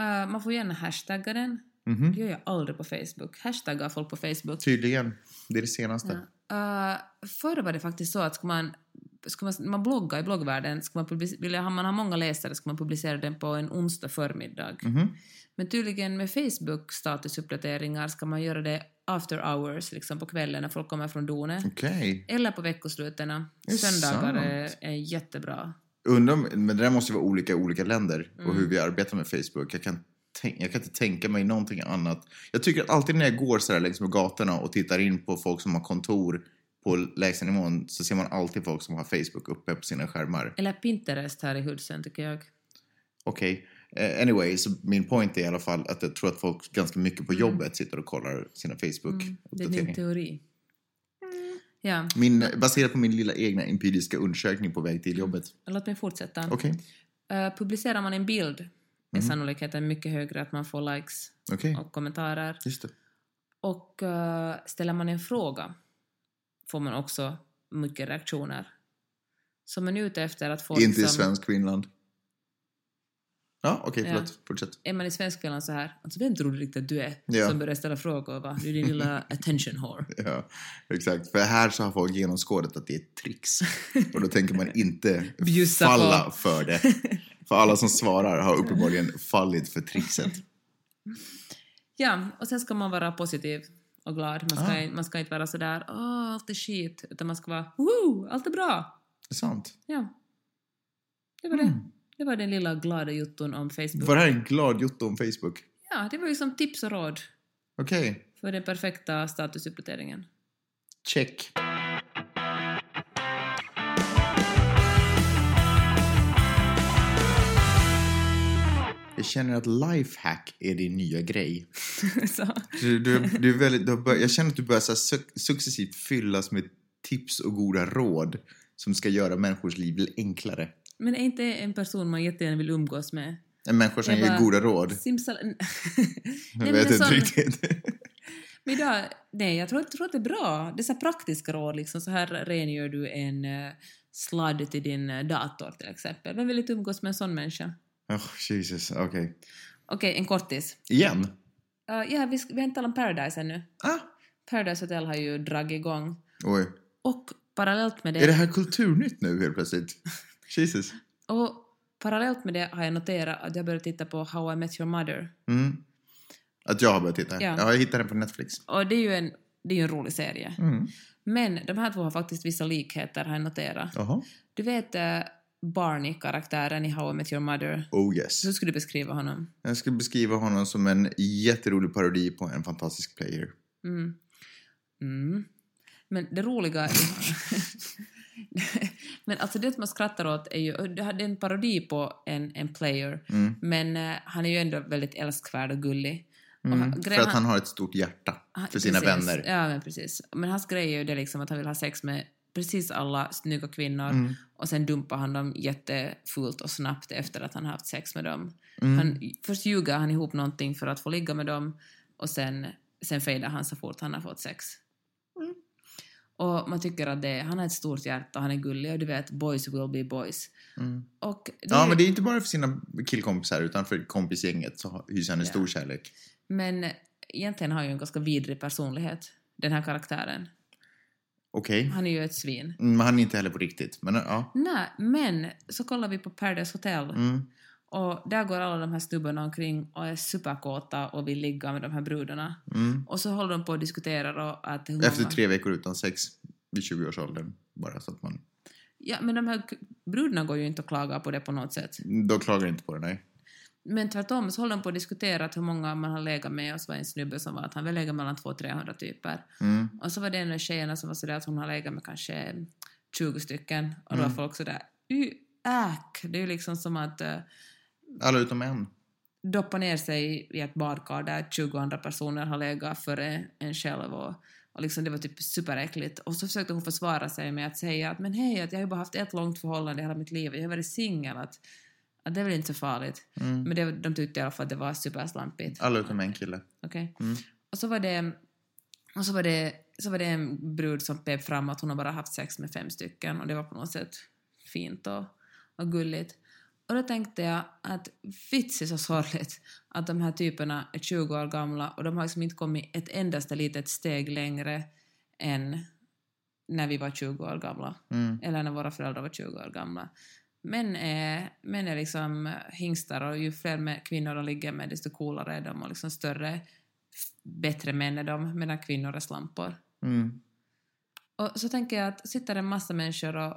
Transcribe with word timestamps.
Eh, 0.00 0.30
man 0.30 0.42
får 0.42 0.52
gärna 0.52 0.74
hashtagga 0.74 1.32
den. 1.32 1.60
Mhm. 1.86 2.12
Det 2.12 2.20
gör 2.20 2.30
jag 2.30 2.40
aldrig 2.44 2.76
på 2.76 2.84
Facebook. 2.84 3.38
Hashtaggar 3.38 3.88
folk 3.88 4.08
på 4.08 4.16
Facebook. 4.16 4.64
Tydligen. 4.64 5.14
Det 5.48 5.58
är 5.58 5.62
det 5.62 5.66
senaste. 5.66 6.20
Ja. 6.48 6.92
Uh, 6.92 7.28
förr 7.28 7.62
var 7.62 7.72
det 7.72 7.80
faktiskt 7.80 8.12
så 8.12 8.18
att 8.18 8.34
ska 8.34 8.46
man, 8.46 8.74
ska 9.26 9.44
man, 9.44 9.54
man 9.60 9.82
blogga 9.82 10.18
i 10.18 10.22
bloggvärlden, 10.22 10.82
ska 10.82 10.98
man 10.98 11.18
vill 11.38 11.60
man 11.60 11.84
ha 11.84 11.92
många 11.92 12.16
läsare 12.16 12.54
ska 12.54 12.68
man 12.68 12.76
publicera 12.76 13.16
den 13.16 13.38
på 13.38 13.46
en 13.46 13.70
onsdag 13.70 14.08
förmiddag. 14.08 14.76
Mhm. 14.82 15.08
Men 15.56 15.68
tydligen 15.68 16.16
med 16.16 16.30
Facebook 16.30 16.92
statusuppdateringar 16.92 18.08
ska 18.08 18.26
man 18.26 18.42
göra 18.42 18.62
det 18.62 18.82
after 19.04 19.38
hours, 19.38 19.92
liksom 19.92 20.18
på 20.18 20.26
kvällen 20.26 20.62
när 20.62 20.68
folk 20.68 20.88
kommer 20.88 21.08
från 21.08 21.26
donet. 21.26 21.64
Okej. 21.66 22.24
Eller 22.28 22.50
på 22.50 22.62
är 23.70 23.76
Söndagar 23.76 24.34
är, 24.34 24.70
är 24.80 24.90
jättebra. 24.90 25.74
Undrar 26.08 26.36
men 26.36 26.76
det 26.76 26.82
där 26.82 26.90
måste 26.90 27.12
ju 27.12 27.18
vara 27.18 27.26
olika 27.28 27.52
i 27.52 27.56
olika 27.56 27.84
länder 27.84 28.30
och 28.36 28.42
Mm. 28.42 28.56
hur 28.56 28.66
vi 28.68 28.78
arbetar 28.78 29.16
med 29.16 29.26
Facebook. 29.26 29.74
Jag 29.74 29.82
kan, 29.82 29.98
jag 30.42 30.72
kan 30.72 30.82
inte 30.82 30.98
tänka 30.98 31.28
mig 31.28 31.44
någonting 31.44 31.80
annat. 31.80 32.26
Jag 32.52 32.62
tycker 32.62 32.82
att 32.82 32.90
alltid 32.90 33.14
när 33.14 33.24
jag 33.24 33.36
går 33.36 33.58
så 33.58 33.72
här 33.72 33.80
längs 33.80 34.00
med 34.00 34.10
gatorna 34.10 34.58
och 34.58 34.72
tittar 34.72 34.98
in 34.98 35.24
på 35.24 35.36
folk 35.36 35.60
som 35.60 35.74
har 35.74 35.80
kontor 35.80 36.44
på 36.84 36.96
lägsta 36.96 37.44
nivån 37.44 37.88
så 37.88 38.04
ser 38.04 38.14
man 38.14 38.26
alltid 38.26 38.64
folk 38.64 38.82
som 38.82 38.94
har 38.94 39.04
Facebook 39.04 39.48
uppe 39.48 39.74
på 39.74 39.82
sina 39.82 40.08
skärmar. 40.08 40.54
Eller 40.56 40.72
Pinterest 40.72 41.42
här 41.42 41.54
i 41.54 41.60
Hudsen 41.60 42.02
tycker 42.02 42.22
jag. 42.22 42.38
Okej. 43.24 43.66
Eh, 43.96 44.22
anyway, 44.22 44.56
så 44.56 44.70
min 44.82 45.04
point 45.04 45.36
är 45.36 45.40
i 45.40 45.46
alla 45.46 45.58
fall 45.58 45.84
att 45.88 46.02
jag 46.02 46.16
tror 46.16 46.30
att 46.30 46.40
folk 46.40 46.72
ganska 46.72 46.98
mycket 46.98 47.26
på 47.26 47.34
jobbet 47.34 47.76
sitter 47.76 47.98
och 47.98 48.04
kollar 48.06 48.48
sina 48.52 48.74
Mm, 48.74 48.80
det 48.80 48.84
är 48.84 48.92
Facebook-uppdateringar. 48.92 49.94
teori. 49.94 50.40
Ja, 51.80 52.08
Min, 52.16 52.44
baserat 52.56 52.92
på 52.92 52.98
min 52.98 53.16
lilla 53.16 53.34
egna 53.34 53.62
empiriska 53.64 54.16
undersökning 54.16 54.72
på 54.72 54.80
väg 54.80 55.02
till 55.02 55.18
jobbet. 55.18 55.44
låt 55.66 55.86
mig 55.86 55.94
fortsätta. 55.96 56.48
Okej, 56.50 56.74
Eh, 57.30 57.54
publicerar 57.56 58.02
man 58.02 58.12
en 58.12 58.26
bild 58.26 58.60
är 58.60 58.68
Mhm. 59.18 59.22
sannolikheten 59.22 59.88
mycket 59.88 60.12
högre 60.12 60.42
att 60.42 60.52
man 60.52 60.64
får 60.64 60.94
likes 60.96 61.28
okej. 61.52 61.76
och 61.76 61.92
kommentarer. 61.92 62.58
Just 62.64 62.82
det. 62.82 62.88
Och 63.60 64.02
eh, 64.02 64.56
ställer 64.66 64.92
man 64.92 65.08
en 65.08 65.18
fråga 65.18 65.74
får 66.68 66.80
man 66.80 66.94
också 66.94 67.36
mycket 67.70 68.08
reaktioner. 68.08 68.68
Så 69.64 69.80
man 69.80 69.96
är 69.96 70.02
ute 70.02 70.22
efter 70.22 70.50
att 70.50 70.62
få... 70.62 70.74
Inte 70.74 70.84
i 70.84 70.88
liksom- 71.02 71.08
svensk 71.08 71.44
Finland. 71.46 71.86
Ja, 73.64 73.82
okej, 73.86 74.04
Ja. 74.06 74.12
förlåt. 74.14 74.38
Fortsätt. 74.48 74.68
Är 74.84 74.92
man 74.92 75.06
i 75.06 75.10
Svenskfinland 75.10 75.64
så 75.64 75.72
här, 75.72 75.96
alltså 76.04 76.18
vem 76.18 76.36
tror 76.36 76.50
du 76.52 76.58
riktigt 76.58 76.82
att 76.82 76.88
du 76.88 77.00
är? 77.00 77.14
Ja. 77.26 77.48
Som 77.48 77.58
börjar 77.58 77.74
ställa 77.74 77.96
frågor 77.96 78.40
va? 78.40 78.58
Du 78.62 78.68
är 78.68 78.72
din 78.72 78.86
lilla 78.86 79.18
attention 79.30 79.80
whore. 79.80 80.04
Ja, 80.16 80.48
exakt. 80.94 81.30
För 81.30 81.38
här 81.38 81.70
så 81.70 81.82
har 81.82 81.92
folk 81.92 82.14
genomskådat 82.14 82.76
att 82.76 82.86
det 82.86 82.94
är 82.94 82.98
ett 82.98 83.14
trix. 83.14 83.60
Och 84.14 84.20
då 84.20 84.28
tänker 84.28 84.54
man 84.54 84.70
inte 84.74 85.24
falla 85.78 86.24
på. 86.24 86.30
för 86.30 86.64
det. 86.64 86.78
För 87.48 87.54
alla 87.54 87.76
som 87.76 87.88
svarar 87.88 88.42
har 88.42 88.56
uppenbarligen 88.56 89.18
fallit 89.18 89.68
för 89.68 89.80
trixet. 89.80 90.32
Ja, 91.96 92.28
och 92.40 92.48
sen 92.48 92.60
ska 92.60 92.74
man 92.74 92.90
vara 92.90 93.12
positiv 93.12 93.62
och 94.04 94.14
glad. 94.14 94.42
Man 94.54 94.64
ska, 94.66 94.74
Ah. 94.84 94.90
man 94.94 95.04
ska 95.04 95.18
inte 95.18 95.30
vara 95.30 95.46
sådär 95.46 95.84
åh, 95.88 96.32
allt 96.32 96.50
är 96.50 96.54
skit, 96.54 97.04
utan 97.10 97.26
man 97.26 97.36
ska 97.36 97.50
vara 97.50 97.72
woho, 97.76 98.28
allt 98.30 98.46
är 98.46 98.50
bra. 98.50 99.00
Det 99.28 99.32
är 99.32 99.36
sant. 99.36 99.74
Ja. 99.86 100.08
Det 101.42 101.48
var 101.48 101.58
Mm. 101.58 101.72
det. 101.72 101.80
Det 102.16 102.24
var 102.24 102.36
den 102.36 102.50
lilla 102.50 102.74
glada 102.74 103.12
jotton 103.12 103.54
om 103.54 103.70
Facebook. 103.70 104.06
Var 104.08 104.14
det 104.16 104.20
här 104.20 104.28
en 104.28 104.42
glad 104.44 104.80
jotto 104.80 105.06
om 105.06 105.16
Facebook? 105.16 105.58
Ja, 105.90 106.08
det 106.10 106.18
var 106.18 106.28
ju 106.28 106.34
som 106.34 106.56
tips 106.56 106.82
och 106.82 106.90
råd 106.90 107.20
Okej, 107.78 108.26
för 108.40 108.52
den 108.52 108.62
perfekta 108.62 109.28
statusuppdateringen. 109.28 110.24
check. 111.08 111.52
Jag 119.22 119.26
känner 119.26 119.54
att 119.54 119.66
lifehack 119.66 120.54
är 120.60 120.74
din 120.74 120.96
nya 120.96 121.20
grej. 121.20 121.66
så. 122.36 122.54
Du, 122.80 122.98
du, 122.98 123.18
du 123.18 123.54
är 123.54 123.58
väldigt, 123.58 123.86
du 123.86 123.96
bör, 123.96 124.16
jag 124.16 124.30
känner 124.30 124.50
att 124.50 124.56
du 124.56 124.62
börjar 124.62 124.80
så 124.80 124.92
suc- 124.92 125.38
successivt 125.38 125.94
fyllas 125.94 126.50
med 126.50 126.64
tips 127.02 127.40
och 127.40 127.54
goda 127.54 127.86
råd 127.86 128.38
som 128.76 128.94
ska 128.94 129.08
göra 129.08 129.36
människors 129.36 129.78
liv 129.78 130.08
enklare. 130.16 130.68
Men 130.98 131.14
är 131.14 131.18
inte 131.18 131.44
en 131.44 131.72
person 131.72 132.10
man 132.10 132.24
jättegärna 132.24 132.56
vill 132.56 132.70
umgås 132.70 133.12
med? 133.12 133.36
En 133.68 133.78
människa 133.78 134.02
som 134.02 134.14
ger 134.14 134.38
goda 134.38 134.60
råd. 134.60 134.92
Simsal... 134.92 135.36
Jag 136.54 136.72
vet 136.72 136.90
inte 136.90 137.04
riktigt. 137.04 137.60
Men 138.64 138.74
idag, 138.74 139.04
nej, 139.32 139.56
jag 139.56 139.68
tror, 139.68 139.80
jag 139.80 139.90
tror 139.90 140.06
att 140.06 140.12
det 140.12 140.18
är 140.18 140.22
bra. 140.22 140.72
Det 140.76 140.80
är 140.80 140.84
så 140.84 140.92
här 140.92 141.00
praktiska 141.00 141.52
råd, 141.52 141.76
liksom. 141.76 142.00
Så 142.00 142.10
här 142.10 142.26
rengör 142.26 142.88
du 142.88 143.10
en 143.10 143.44
uh, 143.44 143.72
sladd 144.12 144.70
till 144.70 144.82
din 144.82 145.10
eh, 145.10 145.24
dator 145.24 145.70
till 145.78 145.88
exempel. 145.88 146.36
Vem 146.36 146.46
vill 146.46 146.58
inte 146.58 146.72
umgås 146.72 147.02
med 147.02 147.08
en 147.08 147.14
sån 147.14 147.34
människa? 147.34 147.74
Oh, 148.14 148.30
Jesus, 148.50 148.90
okej. 148.90 149.38
Okej, 149.86 150.16
en 150.16 150.24
kortis. 150.24 150.76
Igen? 150.88 151.26
Uh, 151.90 152.12
ja, 152.12 152.26
vi, 152.26 152.38
vi 152.48 152.54
har 152.54 152.62
inte 152.62 152.74
talat 152.74 152.88
om 152.88 152.94
Paradise 152.94 153.40
ännu. 153.40 153.62
Ah, 153.84 153.98
Paradise 154.50 154.84
Hotel 154.84 155.06
har 155.06 155.14
ju 155.14 155.38
dragit 155.38 155.72
igång. 155.72 156.16
oj. 156.44 156.66
Och 157.02 157.30
parallellt 157.54 158.04
med 158.04 158.14
det... 158.14 158.20
Är 158.20 158.26
det 158.26 158.32
här 158.32 158.46
kulturnytt 158.46 159.20
nu 159.20 159.40
helt 159.40 159.54
plötsligt? 159.54 159.96
Jesus. 160.56 160.92
Och 161.28 161.50
parallellt 161.98 162.44
med 162.44 162.54
det 162.54 162.68
har 162.72 162.84
jag 162.84 162.92
noterat 162.92 163.42
att 163.42 163.56
jag 163.56 163.64
börjat 163.66 163.84
titta 163.84 164.04
på 164.06 164.24
How 164.24 164.52
I 164.52 164.56
Met 164.56 164.80
Your 164.80 164.90
Mother. 164.90 165.32
Mm. 165.48 165.84
Att 166.64 166.82
jag 166.82 166.92
har 166.92 167.00
börjat 167.00 167.16
titta? 167.16 167.42
Ja. 167.42 167.56
Ja, 167.58 167.72
jag 167.72 167.78
hittade 167.78 167.98
den 167.98 168.08
på 168.08 168.14
Netflix. 168.14 168.54
Och 168.66 168.86
det 168.86 168.94
är 168.94 169.00
ju 169.00 169.14
en, 169.14 169.30
det 169.64 169.74
är 169.74 169.76
ju 169.76 169.82
en 169.82 169.88
rolig 169.88 170.12
serie. 170.12 170.54
Mm. 170.58 170.86
Men 171.24 171.60
de 171.66 171.78
här 171.78 171.92
två 171.92 172.02
har 172.02 172.10
faktiskt 172.10 172.46
vissa 172.46 172.64
likheter, 172.64 173.24
har 173.24 173.32
jag 173.32 173.42
noterat. 173.42 173.90
Jaha. 173.94 174.22
Du 174.54 174.62
vet 174.62 174.94
eh, 174.94 175.18
Barney-karaktären 175.62 176.84
i 176.84 176.88
How 176.88 177.10
I 177.10 177.14
Met 177.14 177.32
Your 177.32 177.40
Mother. 177.40 177.88
Oh 177.90 178.16
yes. 178.16 178.44
Hur 178.44 178.52
skulle 178.52 178.70
du 178.70 178.74
beskriva 178.74 179.14
honom? 179.14 179.50
Jag 179.62 179.76
skulle 179.76 179.96
beskriva 179.96 180.36
honom 180.36 180.66
som 180.66 180.86
en 180.86 181.10
jätterolig 181.18 181.94
parodi 181.94 182.30
på 182.30 182.44
en 182.44 182.64
fantastisk 182.64 183.16
player. 183.16 183.48
Mm. 183.84 184.14
Mm. 185.02 185.44
Men 186.08 186.26
det 186.30 186.42
roliga 186.42 186.84
är... 186.84 186.90
men 189.24 189.38
alltså 189.38 189.58
det 189.58 189.78
man 189.78 189.88
skrattar 189.88 190.26
åt 190.26 190.48
är 190.50 190.58
ju... 190.60 190.72
Det 190.72 191.02
är 191.02 191.20
en 191.22 191.36
parodi 191.36 191.80
på 191.80 192.12
en, 192.26 192.52
en 192.54 192.74
player, 192.74 193.24
Mm. 193.28 193.54
men 193.62 193.96
eh, 193.96 194.16
han 194.24 194.46
är 194.46 194.50
ju 194.50 194.58
ändå 194.58 194.80
väldigt 194.80 195.14
älskvärd 195.14 195.72
och 195.72 195.82
gullig. 195.82 196.28
Mm. 196.64 196.80
han- 196.80 197.02
För 197.02 197.10
att 197.20 197.32
han 197.32 197.44
har 197.44 197.56
ett 197.56 197.66
stort 197.66 197.94
hjärta 197.94 198.36
för 198.70 198.78
sina 198.78 199.00
precis. 199.00 199.28
vänner. 199.28 199.44
Ja, 199.46 199.68
men 199.68 199.80
precis. 199.80 200.20
Men 200.36 200.50
hans 200.50 200.66
grej 200.66 200.94
är 200.94 200.98
ju 200.98 201.04
det 201.04 201.14
liksom 201.14 201.40
att 201.40 201.48
han 201.48 201.58
vill 201.58 201.66
ha 201.66 201.74
sex 201.74 202.02
med 202.02 202.26
precis 202.54 202.90
alla 202.90 203.32
snygga 203.32 203.68
kvinnor 203.68 204.10
Mm. 204.10 204.34
och 204.56 204.68
sen 204.68 204.86
dumpar 204.86 205.16
han 205.16 205.32
dem 205.32 205.52
jättefult 205.56 206.60
och 206.60 206.70
snabbt 206.70 207.12
efter 207.12 207.40
att 207.40 207.54
han 207.54 207.64
har 207.64 207.72
haft 207.72 207.86
sex 207.86 208.14
med 208.14 208.24
dem. 208.24 208.58
Mm. 208.82 208.98
Han, 208.98 209.20
först 209.46 209.66
ljuger 209.66 209.98
han 209.98 210.10
ihop 210.10 210.32
någonting 210.32 210.74
för 210.74 210.86
att 210.86 211.00
få 211.00 211.10
ligga 211.10 211.34
med 211.34 211.46
dem 211.46 211.78
och 212.16 212.30
sen, 212.30 212.66
sen 213.04 213.20
fejdar 213.20 213.48
han 213.48 213.64
så 213.64 213.76
fort 213.76 214.00
han 214.00 214.14
har 214.14 214.20
fått 214.20 214.40
sex. 214.40 214.64
Mm. 215.40 215.54
Och 216.36 216.68
man 216.70 216.80
tycker 216.80 217.06
att 217.06 217.22
det, 217.22 217.40
han 217.40 217.58
har 217.58 217.66
ett 217.66 217.72
stort 217.72 218.06
hjärta, 218.06 218.40
han 218.40 218.50
är 218.50 218.56
gullig 218.56 218.92
och 218.92 218.98
du 218.98 219.06
vet, 219.06 219.30
boys 219.30 219.68
will 219.68 219.88
be 219.88 220.04
boys. 220.04 220.50
Mm. 220.76 221.04
Och 221.18 221.42
det 221.60 221.66
Ja, 221.70 221.86
men 221.88 221.96
det 221.98 222.04
är 222.04 222.08
inte 222.08 222.22
bara 222.22 222.40
för 222.40 222.48
sina 222.48 222.80
killkompisar 223.06 223.60
utan 223.62 223.84
för 223.84 224.04
kompisgänget 224.06 224.80
så 224.80 225.04
hyser 225.08 225.32
han 225.32 225.40
en 225.40 225.46
Ja. 225.46 225.50
stor 225.50 225.66
kärlek. 225.66 226.12
men 226.48 226.86
egentligen 227.28 227.70
har 227.70 227.78
han 227.78 227.86
ju 227.86 227.92
en 227.92 227.98
ganska 227.98 228.20
vidrig 228.20 228.60
personlighet, 228.60 229.32
den 229.56 229.72
här 229.72 229.82
karaktären. 229.82 230.48
Okej. 231.54 231.84
Han 231.88 232.06
är 232.06 232.10
ju 232.10 232.24
ett 232.24 232.34
svin. 232.34 232.74
Mm, 232.78 232.96
Men 232.96 233.06
han 233.06 233.18
är 233.18 233.22
inte 233.22 233.36
heller 233.36 233.50
på 233.50 233.58
riktigt. 233.58 233.98
Men 234.02 234.14
ja. 234.14 234.52
Nej, 234.54 234.86
men 234.98 235.46
så 235.68 235.84
kollar 235.84 236.08
vi 236.08 236.18
på 236.18 236.30
Paradise 236.30 236.72
Hotel 236.78 237.10
Mm. 237.10 237.42
och 237.90 238.30
där 238.30 238.44
går 238.44 238.60
alla 238.60 238.76
de 238.78 238.92
här 238.92 238.98
snubbarna 238.98 239.44
omkring 239.44 239.90
och 239.94 240.06
är 240.06 240.16
superkåta 240.16 241.08
och 241.08 241.28
vill 241.28 241.38
ligga 241.38 241.72
med 241.72 241.82
de 241.82 241.92
här 241.92 242.00
brudarna. 242.00 242.54
Mm. 242.74 243.04
Och 243.08 243.20
så 243.20 243.30
håller 243.30 243.50
de 243.50 243.64
på 243.64 243.72
och 243.72 243.78
diskuterar 243.78 244.34
och 244.34 244.72
att 244.72 244.80
Efter 244.88 244.92
många... 245.22 245.30
tre 245.30 245.46
veckor 245.46 245.72
utan 245.72 245.94
sex 245.94 246.22
vid 246.70 246.82
20-årsåldern. 246.84 247.52
Bara 247.74 248.00
så 248.00 248.10
att 248.10 248.22
man... 248.22 248.40
Ja, 248.98 249.16
men 249.22 249.34
de 249.34 249.46
här 249.48 249.62
brudarna 250.06 250.44
går 250.44 250.56
ju 250.56 250.66
inte 250.66 250.82
att 250.82 250.88
klaga 250.88 251.20
på 251.20 251.30
det 251.30 251.40
på 251.40 251.52
något 251.52 251.72
sätt. 251.72 251.96
De 252.28 252.38
klagar 252.40 252.66
inte 252.66 252.84
på 252.84 252.94
det, 252.94 253.00
nej. 253.00 253.22
Men 253.84 254.10
tvärtom 254.10 254.50
så 254.50 254.62
håller 254.62 254.76
de 254.76 254.82
på 254.82 254.88
att 254.88 254.94
diskutera 254.94 255.48
hur 255.54 255.62
många 255.62 255.94
man 255.94 256.10
har 256.10 256.20
legat 256.20 256.52
med 256.52 256.74
och 256.74 256.80
så 256.80 256.92
var 256.92 256.94
det 256.96 257.00
en 257.00 257.04
snubbe 257.04 257.40
som 257.40 257.54
var 257.54 257.62
att 257.62 257.74
han 257.74 257.84
vill 257.84 257.94
lägga 257.94 258.12
mellan 258.12 258.36
200-300 258.36 258.96
typer. 258.96 259.46
Mm. 259.60 259.88
Och 260.02 260.12
så 260.12 260.20
var 260.20 260.30
det 260.30 260.38
en 260.38 260.52
av 260.52 260.58
tjejerna 260.58 260.96
som 260.96 261.08
var 261.08 261.14
sådär 261.14 261.34
att 261.34 261.44
hon 261.44 261.58
har 261.58 261.66
legat 261.66 261.94
med 261.94 262.04
kanske 262.04 262.54
20 263.18 263.40
stycken 263.40 263.94
och 264.04 264.16
då 264.16 264.22
Mm. 264.22 264.28
var 264.36 264.36
folk 264.44 264.56
sådär 264.56 264.82
"Y, 265.08 265.24
äk! 265.66 266.22
Det 266.32 266.38
är 266.38 266.40
ju 266.40 266.46
liksom 266.46 266.76
som 266.76 266.96
att 266.96 267.20
uh, 267.20 267.26
Alla 268.20 268.38
utom 268.38 268.62
en. 268.62 268.86
doppa 269.42 269.78
ner 269.78 269.96
sig 269.96 270.48
i 270.50 270.60
ett 270.60 270.74
badkar 270.74 271.22
där 271.22 271.46
20 271.50 271.78
andra 271.78 271.98
personer 271.98 272.46
har 272.46 272.58
legat 272.58 273.04
före 273.04 273.44
en 273.58 273.74
själv 273.74 274.14
och, 274.14 274.34
och 274.72 274.82
liksom 274.82 275.04
det 275.04 275.10
var 275.10 275.18
typ 275.18 275.42
superäckligt. 275.42 276.18
Och 276.18 276.34
så 276.36 276.46
försökte 276.46 276.72
hon 276.72 276.82
försvara 276.82 277.28
sig 277.28 277.52
med 277.52 277.66
att 277.66 277.76
säga 277.76 278.10
att 278.10 278.18
men 278.18 278.32
hej, 278.32 278.60
att 278.60 278.72
jag 278.72 278.78
har 278.78 278.82
ju 278.84 278.88
bara 278.90 278.96
haft 279.00 279.14
ett 279.14 279.32
långt 279.32 279.58
förhållande 279.58 280.02
i 280.02 280.04
hela 280.04 280.14
mitt 280.14 280.30
liv, 280.30 280.54
jag 280.54 280.62
har 280.62 280.68
varit 280.68 280.86
singel, 280.86 281.36
att, 281.36 281.60
att 282.24 282.34
det 282.34 282.40
är 282.40 282.44
väl 282.44 282.52
inte 282.52 282.74
så 282.74 282.74
farligt. 282.74 283.22
Mm. 283.40 283.62
Men 283.62 283.74
det, 283.74 283.92
de 283.92 284.14
tyckte 284.14 284.40
i 284.40 284.42
alla 284.42 284.50
fall 284.50 284.64
att 284.64 284.70
det 284.70 284.76
var 284.76 284.94
superslampigt. 284.94 285.82
Alla 285.82 285.98
utom 285.98 286.20
en 286.20 286.32
kille. 286.32 286.60
Okej. 286.82 287.16
Mm. 287.20 287.36
Och 287.72 287.78
så 287.78 287.86
var 287.86 288.00
det, 288.00 288.32
och 289.14 289.26
så 289.26 289.32
var 289.32 289.42
det, 289.42 289.72
så 289.98 290.10
var 290.10 290.18
det 290.18 290.24
en 290.24 290.76
brud 290.76 291.02
som 291.02 291.18
pep 291.18 291.44
fram 291.44 291.68
att 291.68 291.80
hon 291.80 291.90
har 291.90 291.96
bara 291.96 292.10
haft 292.10 292.34
sex 292.34 292.58
med 292.58 292.72
fem 292.72 292.90
stycken 292.90 293.40
och 293.40 293.46
det 293.46 293.54
var 293.54 293.64
på 293.64 293.74
något 293.74 293.92
sätt 293.92 294.16
fint 294.72 295.06
och, 295.06 295.24
och 295.76 295.92
gulligt. 295.92 296.34
Och 296.88 296.94
då 296.94 297.02
tänkte 297.02 297.42
jag 297.42 297.64
att 297.82 298.08
vits 298.50 298.82
är 298.82 298.86
så 298.86 298.98
sorgligt 298.98 299.60
att 299.88 300.06
de 300.06 300.20
här 300.20 300.32
typerna 300.32 300.88
är 300.92 300.98
20 300.98 301.34
år 301.34 301.46
gamla 301.46 301.90
och 301.90 302.04
de 302.04 302.16
har 302.16 302.24
liksom 302.24 302.42
inte 302.42 302.54
kommit 302.54 302.96
ett 302.96 303.08
endaste 303.08 303.54
litet 303.54 303.88
steg 303.88 304.28
längre 304.28 304.82
än 305.38 305.78
när 306.68 306.86
vi 306.86 306.96
var 306.96 307.10
20 307.10 307.44
år 307.44 307.58
gamla. 307.58 307.94
Mm. 308.10 308.40
Eller 308.42 308.62
när 308.62 308.70
våra 308.70 308.90
föräldrar 308.90 309.22
var 309.22 309.28
20 309.28 309.56
år 309.56 309.70
gamla. 309.74 310.08
Män 310.62 310.96
är, 310.96 311.52
män 311.62 311.88
är 311.88 311.96
liksom 311.96 312.54
hingstar 312.72 313.20
och 313.20 313.38
ju 313.38 313.52
fler 313.52 314.04
kvinnor 314.04 314.34
de 314.34 314.44
ligger 314.44 314.72
med 314.72 314.88
desto 314.88 315.10
coolare 315.10 315.56
är 315.56 315.60
de 315.60 315.82
och 315.82 315.88
liksom 315.88 316.10
större, 316.10 316.60
bättre 317.42 317.92
män 317.92 318.18
är 318.18 318.24
de 318.24 318.58
medan 318.58 318.78
kvinnor 318.78 319.16
är 319.16 319.20
slampor. 319.20 319.74
Mm. 320.02 320.42
Och 321.36 321.60
så 321.60 321.68
tänker 321.68 321.96
jag 321.96 322.08
att 322.08 322.28
sitter 322.28 322.56
en 322.56 322.64
massa 322.64 322.94
människor 322.94 323.36
och, 323.36 323.56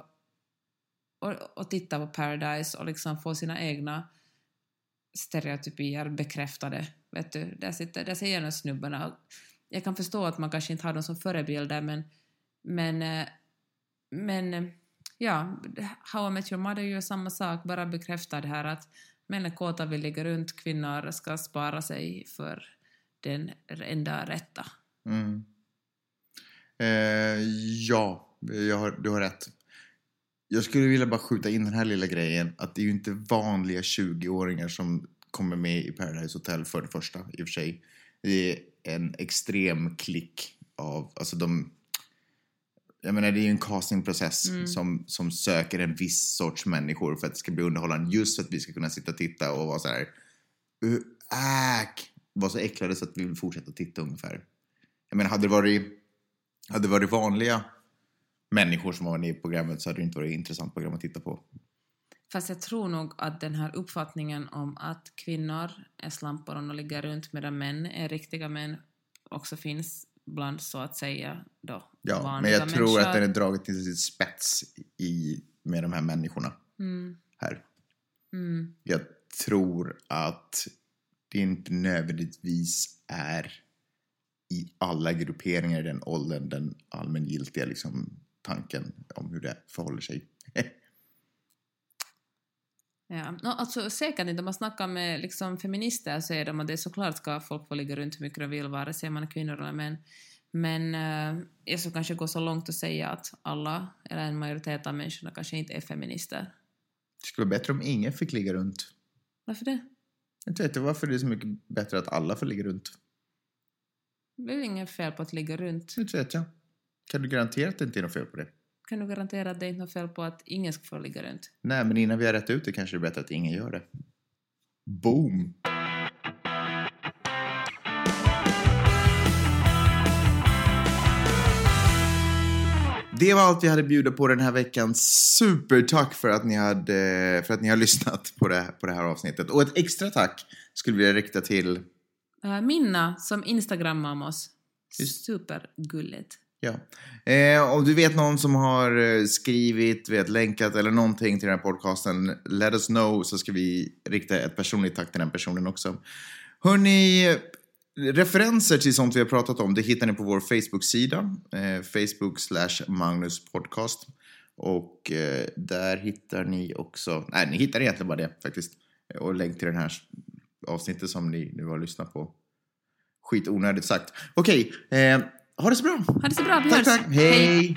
och, 1.18 1.58
och 1.58 1.70
tittar 1.70 2.06
på 2.06 2.12
Paradise 2.12 2.78
och 2.78 2.86
liksom 2.86 3.18
får 3.18 3.34
sina 3.34 3.60
egna 3.60 4.08
stereotypier 5.18 6.08
bekräftade. 6.08 6.86
Vet 7.10 7.32
du, 7.32 7.56
där, 7.58 7.72
sitter, 7.72 8.04
där 8.04 8.14
ser 8.14 8.34
jag 8.34 8.42
de 8.42 8.52
snubbarna. 8.52 9.16
Jag 9.68 9.84
kan 9.84 9.96
förstå 9.96 10.24
att 10.24 10.38
man 10.38 10.50
kanske 10.50 10.72
inte 10.72 10.86
har 10.86 10.94
dem 10.94 11.02
som 11.02 11.16
förebilder 11.16 11.80
men, 11.80 12.02
men, 12.64 13.02
eh, 13.02 13.28
men 14.10 14.54
eh, 14.54 14.64
ja, 15.18 15.60
How 16.12 16.28
I 16.28 16.30
Met 16.30 16.52
Your 16.52 16.62
Mother 16.62 16.82
gör 16.82 17.00
samma 17.00 17.30
sak, 17.30 17.64
bara 17.64 17.86
bekräftar 17.86 18.42
det 18.42 18.48
här 18.48 18.64
att 18.64 18.88
män 19.28 19.46
är 19.46 19.50
kåta, 19.50 19.86
vill 19.86 20.00
ligga 20.00 20.24
runt, 20.24 20.56
kvinnor 20.56 21.10
ska 21.10 21.38
spara 21.38 21.82
sig 21.82 22.26
för 22.36 22.64
den 23.20 23.50
enda 23.68 24.24
rätta. 24.24 24.66
Mm. 25.08 25.44
Eh, 26.78 27.42
ja, 27.88 28.36
jag 28.40 28.78
har, 28.78 28.90
du 28.90 29.10
har 29.10 29.20
rätt. 29.20 29.48
Jag 30.48 30.64
skulle 30.64 30.86
vilja 30.86 31.06
bara 31.06 31.20
skjuta 31.20 31.50
in 31.50 31.64
den 31.64 31.72
här 31.72 31.84
lilla 31.84 32.06
grejen 32.06 32.52
att 32.58 32.74
det 32.74 32.80
är 32.80 32.84
ju 32.84 32.90
inte 32.90 33.10
vanliga 33.10 33.80
20-åringar 33.80 34.68
som 34.68 35.06
kommer 35.30 35.56
med 35.56 35.84
i 35.84 35.92
Paradise 35.92 36.38
Hotel 36.38 36.64
för 36.64 36.82
det 36.82 36.88
första, 36.88 37.18
i 37.18 37.42
och 37.42 37.46
för 37.46 37.52
sig. 37.52 37.82
Det 38.22 38.52
är 38.52 38.58
en 38.82 39.14
extrem 39.18 39.96
klick 39.96 40.58
av, 40.76 41.12
alltså 41.16 41.36
de... 41.36 41.72
Jag 43.00 43.14
menar, 43.14 43.32
det 43.32 43.40
är 43.40 43.42
ju 43.42 43.50
en 43.50 43.58
castingprocess 43.58 44.48
Mm. 44.48 44.66
som, 44.66 45.04
som 45.06 45.30
söker 45.30 45.78
en 45.78 45.94
viss 45.94 46.36
sorts 46.36 46.66
människor 46.66 47.16
för 47.16 47.26
att 47.26 47.32
det 47.32 47.38
ska 47.38 47.52
bli 47.52 47.62
underhållande, 47.64 48.16
just 48.16 48.36
för 48.36 48.42
att 48.42 48.52
vi 48.52 48.60
ska 48.60 48.72
kunna 48.72 48.90
sitta 48.90 49.10
och 49.10 49.16
titta 49.18 49.52
och 49.52 49.66
vara 49.66 49.78
så 49.78 49.88
här... 49.88 50.08
"Uh, 50.84 50.98
Äk! 51.82 52.12
Vara 52.32 52.50
så 52.50 52.58
äcklade 52.58 52.96
så 52.96 53.04
att 53.04 53.12
vi 53.14 53.24
vill 53.24 53.36
fortsätta 53.36 53.72
titta 53.72 54.02
ungefär. 54.02 54.44
Jag 55.10 55.16
menar, 55.16 55.30
hade 55.30 55.42
det 55.42 55.48
varit, 55.48 55.82
hade 56.68 56.82
det 56.82 56.88
varit 56.92 57.10
vanliga 57.10 57.64
människor 58.50 58.92
som 58.92 59.06
var 59.06 59.18
med 59.18 59.30
i 59.30 59.34
programmet 59.34 59.82
så 59.82 59.90
hade 59.90 60.00
det 60.00 60.04
inte 60.04 60.18
varit 60.18 60.30
ett 60.30 60.34
intressant 60.38 60.74
program 60.74 60.94
att 60.94 61.00
titta 61.00 61.20
på. 61.20 61.40
Fast 62.32 62.48
jag 62.48 62.60
tror 62.60 62.88
nog 62.88 63.12
att 63.18 63.40
den 63.40 63.54
här 63.54 63.76
uppfattningen 63.76 64.48
om 64.48 64.76
att 64.76 65.12
kvinnor 65.14 65.70
är 65.98 66.10
slampor 66.10 66.56
och 66.56 66.74
ligger 66.74 67.02
runt 67.02 67.32
medan 67.32 67.58
män 67.58 67.86
är 67.86 68.08
riktiga 68.08 68.48
män 68.48 68.76
också 69.30 69.56
finns 69.56 70.06
bland 70.26 70.60
så 70.60 70.78
att 70.78 70.96
säga 70.96 71.44
då 71.60 71.90
Ja, 72.02 72.14
men 72.14 72.22
vanliga 72.24 72.52
jag 72.52 72.68
tror 72.68 72.80
människor. 72.86 73.00
att 73.00 73.12
den 73.14 73.22
är 73.30 73.34
draget 73.34 73.64
till 73.64 73.84
sin 73.84 73.96
spets 73.96 74.64
i, 74.98 75.40
med 75.62 75.82
de 75.84 75.92
här 75.92 76.02
människorna 76.02 76.52
Mm, 76.78 77.16
här. 77.38 77.64
mm, 78.32 78.74
Jag 78.82 79.00
tror 79.44 79.98
att 80.08 80.68
det 81.28 81.38
inte 81.38 81.72
nödvändigtvis 81.72 83.02
är 83.06 83.52
i 84.50 84.72
alla 84.78 85.12
grupperingar 85.12 85.80
i 85.80 85.82
den 85.82 86.02
åldern 86.06 86.48
den 86.48 86.74
allmängiltiga 86.88 87.64
liksom, 87.64 88.10
tanken 88.42 88.92
om 89.14 89.30
hur 89.30 89.40
det 89.40 89.56
förhåller 89.66 90.00
sig. 90.00 90.24
Ja. 93.08 93.30
no, 93.30 93.48
alltså, 93.48 93.90
säkert 93.90 94.28
inte. 94.28 94.40
Om 94.40 94.44
man 94.44 94.54
snackar 94.54 94.86
med 94.86 95.20
liksom, 95.20 95.58
feminister 95.58 96.20
så 96.20 96.34
är 96.34 96.44
de 96.44 96.60
att 96.60 96.66
det 96.66 96.72
är 96.72 96.76
såklart 96.76 97.16
ska 97.16 97.40
folk 97.40 97.68
få 97.68 97.74
ligga 97.74 97.96
runt 97.96 98.20
hur 98.20 98.20
mycket 98.20 98.38
de 98.38 98.50
vill, 98.50 98.68
vare 98.68 98.92
sig 98.92 99.10
man 99.10 99.22
är 99.22 99.30
kvinnor 99.30 99.60
eller 99.60 99.72
män. 99.72 99.96
Men 100.52 100.94
eh, 100.94 101.44
jag 101.64 101.80
skulle 101.80 101.92
kanske 101.92 102.14
gå 102.14 102.28
så 102.28 102.40
långt 102.40 102.68
och 102.68 102.74
säga 102.74 103.08
att 103.08 103.34
alla, 103.42 103.88
eller 104.04 104.22
en 104.22 104.38
majoritet 104.38 104.86
av 104.86 104.94
människorna 104.94 105.30
kanske 105.30 105.56
inte 105.56 105.72
är 105.72 105.80
feminister. 105.80 106.52
Det 107.20 107.26
skulle 107.26 107.44
vara 107.44 107.58
bättre 107.58 107.72
om 107.72 107.82
ingen 107.82 108.12
fick 108.12 108.32
ligga 108.32 108.52
runt. 108.52 108.86
Varför 109.44 109.64
det? 109.64 109.78
Jag 110.44 110.52
vet 110.52 110.60
inte 110.60 110.80
varför 110.80 111.06
det 111.06 111.14
är 111.14 111.18
så 111.18 111.26
mycket 111.26 111.68
bättre 111.68 111.98
att 111.98 112.08
alla 112.08 112.36
får 112.36 112.46
ligga 112.46 112.64
runt. 112.64 112.90
Det 114.36 114.52
är 114.52 114.56
väl 114.56 114.64
inget 114.64 114.90
fel 114.90 115.12
på 115.12 115.22
att 115.22 115.32
ligga 115.32 115.56
runt. 115.56 115.94
Inte 115.98 116.16
vet 116.18 116.34
jag. 116.34 116.42
Kan 117.10 117.22
du 117.22 117.28
garantera 117.28 117.68
att 117.68 117.78
det 117.78 117.84
inte 117.84 118.00
är 118.00 118.02
något 118.02 118.12
fel 118.12 118.26
på 118.26 118.36
det? 118.36 118.48
Kan 118.88 118.98
du 118.98 119.06
garantera 119.06 119.50
att 119.50 119.60
det 119.60 119.68
inte 119.68 119.78
är 119.78 119.80
något 119.80 119.92
fel 119.92 120.08
på 120.08 120.22
att 120.22 120.42
ingen 120.44 120.72
ska 120.72 120.84
få 120.84 120.98
ligga 120.98 121.22
runt? 121.22 121.50
Nej, 121.62 121.84
men 121.84 121.96
innan 121.96 122.18
vi 122.18 122.26
har 122.26 122.32
rätt 122.32 122.50
ut 122.50 122.64
det 122.64 122.72
kanske 122.72 122.96
det 122.96 122.98
är 122.98 123.02
bättre 123.02 123.20
att 123.20 123.30
ingen 123.30 123.52
gör 123.52 123.70
det. 123.70 123.82
Boom! 124.90 125.54
Det 133.20 133.34
var 133.34 133.42
allt 133.42 133.64
vi 133.64 133.68
hade 133.68 133.82
bjuda 133.82 134.10
på 134.10 134.28
den 134.28 134.40
här 134.40 134.52
veckan. 134.52 134.94
Supertack 134.94 136.14
för 136.14 136.28
att 136.28 136.44
ni, 136.44 136.54
hade, 136.54 137.42
för 137.46 137.54
att 137.54 137.60
ni 137.60 137.68
har 137.68 137.76
lyssnat 137.76 138.32
på 138.38 138.48
det, 138.48 138.74
på 138.80 138.86
det 138.86 138.94
här 138.94 139.04
avsnittet. 139.04 139.50
Och 139.50 139.62
ett 139.62 139.78
extra 139.78 140.10
tack 140.10 140.46
skulle 140.74 140.96
vi 140.96 141.04
vilja 141.04 141.22
rikta 141.22 141.40
till 141.40 141.80
Uh, 142.44 142.60
Minna 142.60 143.16
som 143.16 143.44
instagrammar 143.44 144.12
om 144.12 144.22
oss. 144.22 144.50
Supergulligt. 145.24 146.38
Ja. 146.60 146.74
Eh, 147.32 147.72
om 147.72 147.84
du 147.84 147.94
vet 147.94 148.16
någon 148.16 148.38
som 148.38 148.54
har 148.54 148.96
eh, 148.96 149.24
skrivit, 149.24 150.08
vet, 150.08 150.28
länkat 150.28 150.74
eller 150.74 150.90
någonting 150.90 151.38
till 151.38 151.48
den 151.48 151.58
här 151.58 151.64
podcasten, 151.64 152.38
let 152.44 152.72
us 152.72 152.86
know 152.86 153.22
så 153.22 153.38
ska 153.38 153.52
vi 153.52 153.92
rikta 154.08 154.38
ett 154.38 154.56
personligt 154.56 154.94
tack 154.94 155.12
till 155.12 155.20
den 155.20 155.30
personen 155.30 155.66
också. 155.66 155.96
Hörni, 156.60 157.36
referenser 157.96 158.78
till 158.78 158.94
sånt 158.94 159.16
vi 159.16 159.20
har 159.20 159.26
pratat 159.26 159.60
om, 159.60 159.74
det 159.74 159.82
hittar 159.82 160.06
ni 160.06 160.12
på 160.12 160.22
vår 160.22 160.40
Facebook-sida, 160.40 161.36
eh, 161.52 161.82
Facebook 161.82 162.40
slash 162.40 162.88
Magnus 162.88 163.44
podcast. 163.44 164.06
Och 164.56 165.12
eh, 165.12 165.46
där 165.56 165.96
hittar 165.96 166.44
ni 166.44 166.74
också, 166.74 167.24
nej 167.28 167.50
ni 167.50 167.56
hittar 167.56 167.80
egentligen 167.80 168.08
bara 168.08 168.16
det 168.16 168.42
faktiskt. 168.42 168.72
Och 169.20 169.34
länk 169.34 169.58
till 169.58 169.66
den 169.66 169.76
här 169.76 169.92
avsnittet 170.66 171.10
som 171.10 171.30
ni 171.30 171.52
nu 171.54 171.64
har 171.64 171.78
lyssnat 171.78 172.12
på. 172.12 172.34
Skit 173.22 173.48
onödigt 173.48 173.84
sagt. 173.84 174.12
Okej, 174.34 174.72
eh, 174.90 175.20
ha 175.62 175.70
det 175.70 175.76
så 175.76 175.82
bra! 175.82 175.98
Ha 176.22 176.28
det 176.28 176.34
så 176.36 176.42
bra, 176.44 176.60
vi 176.64 176.70
Tack, 176.70 176.86
hörs! 176.86 176.98
tack. 176.98 177.06
Hej. 177.14 177.76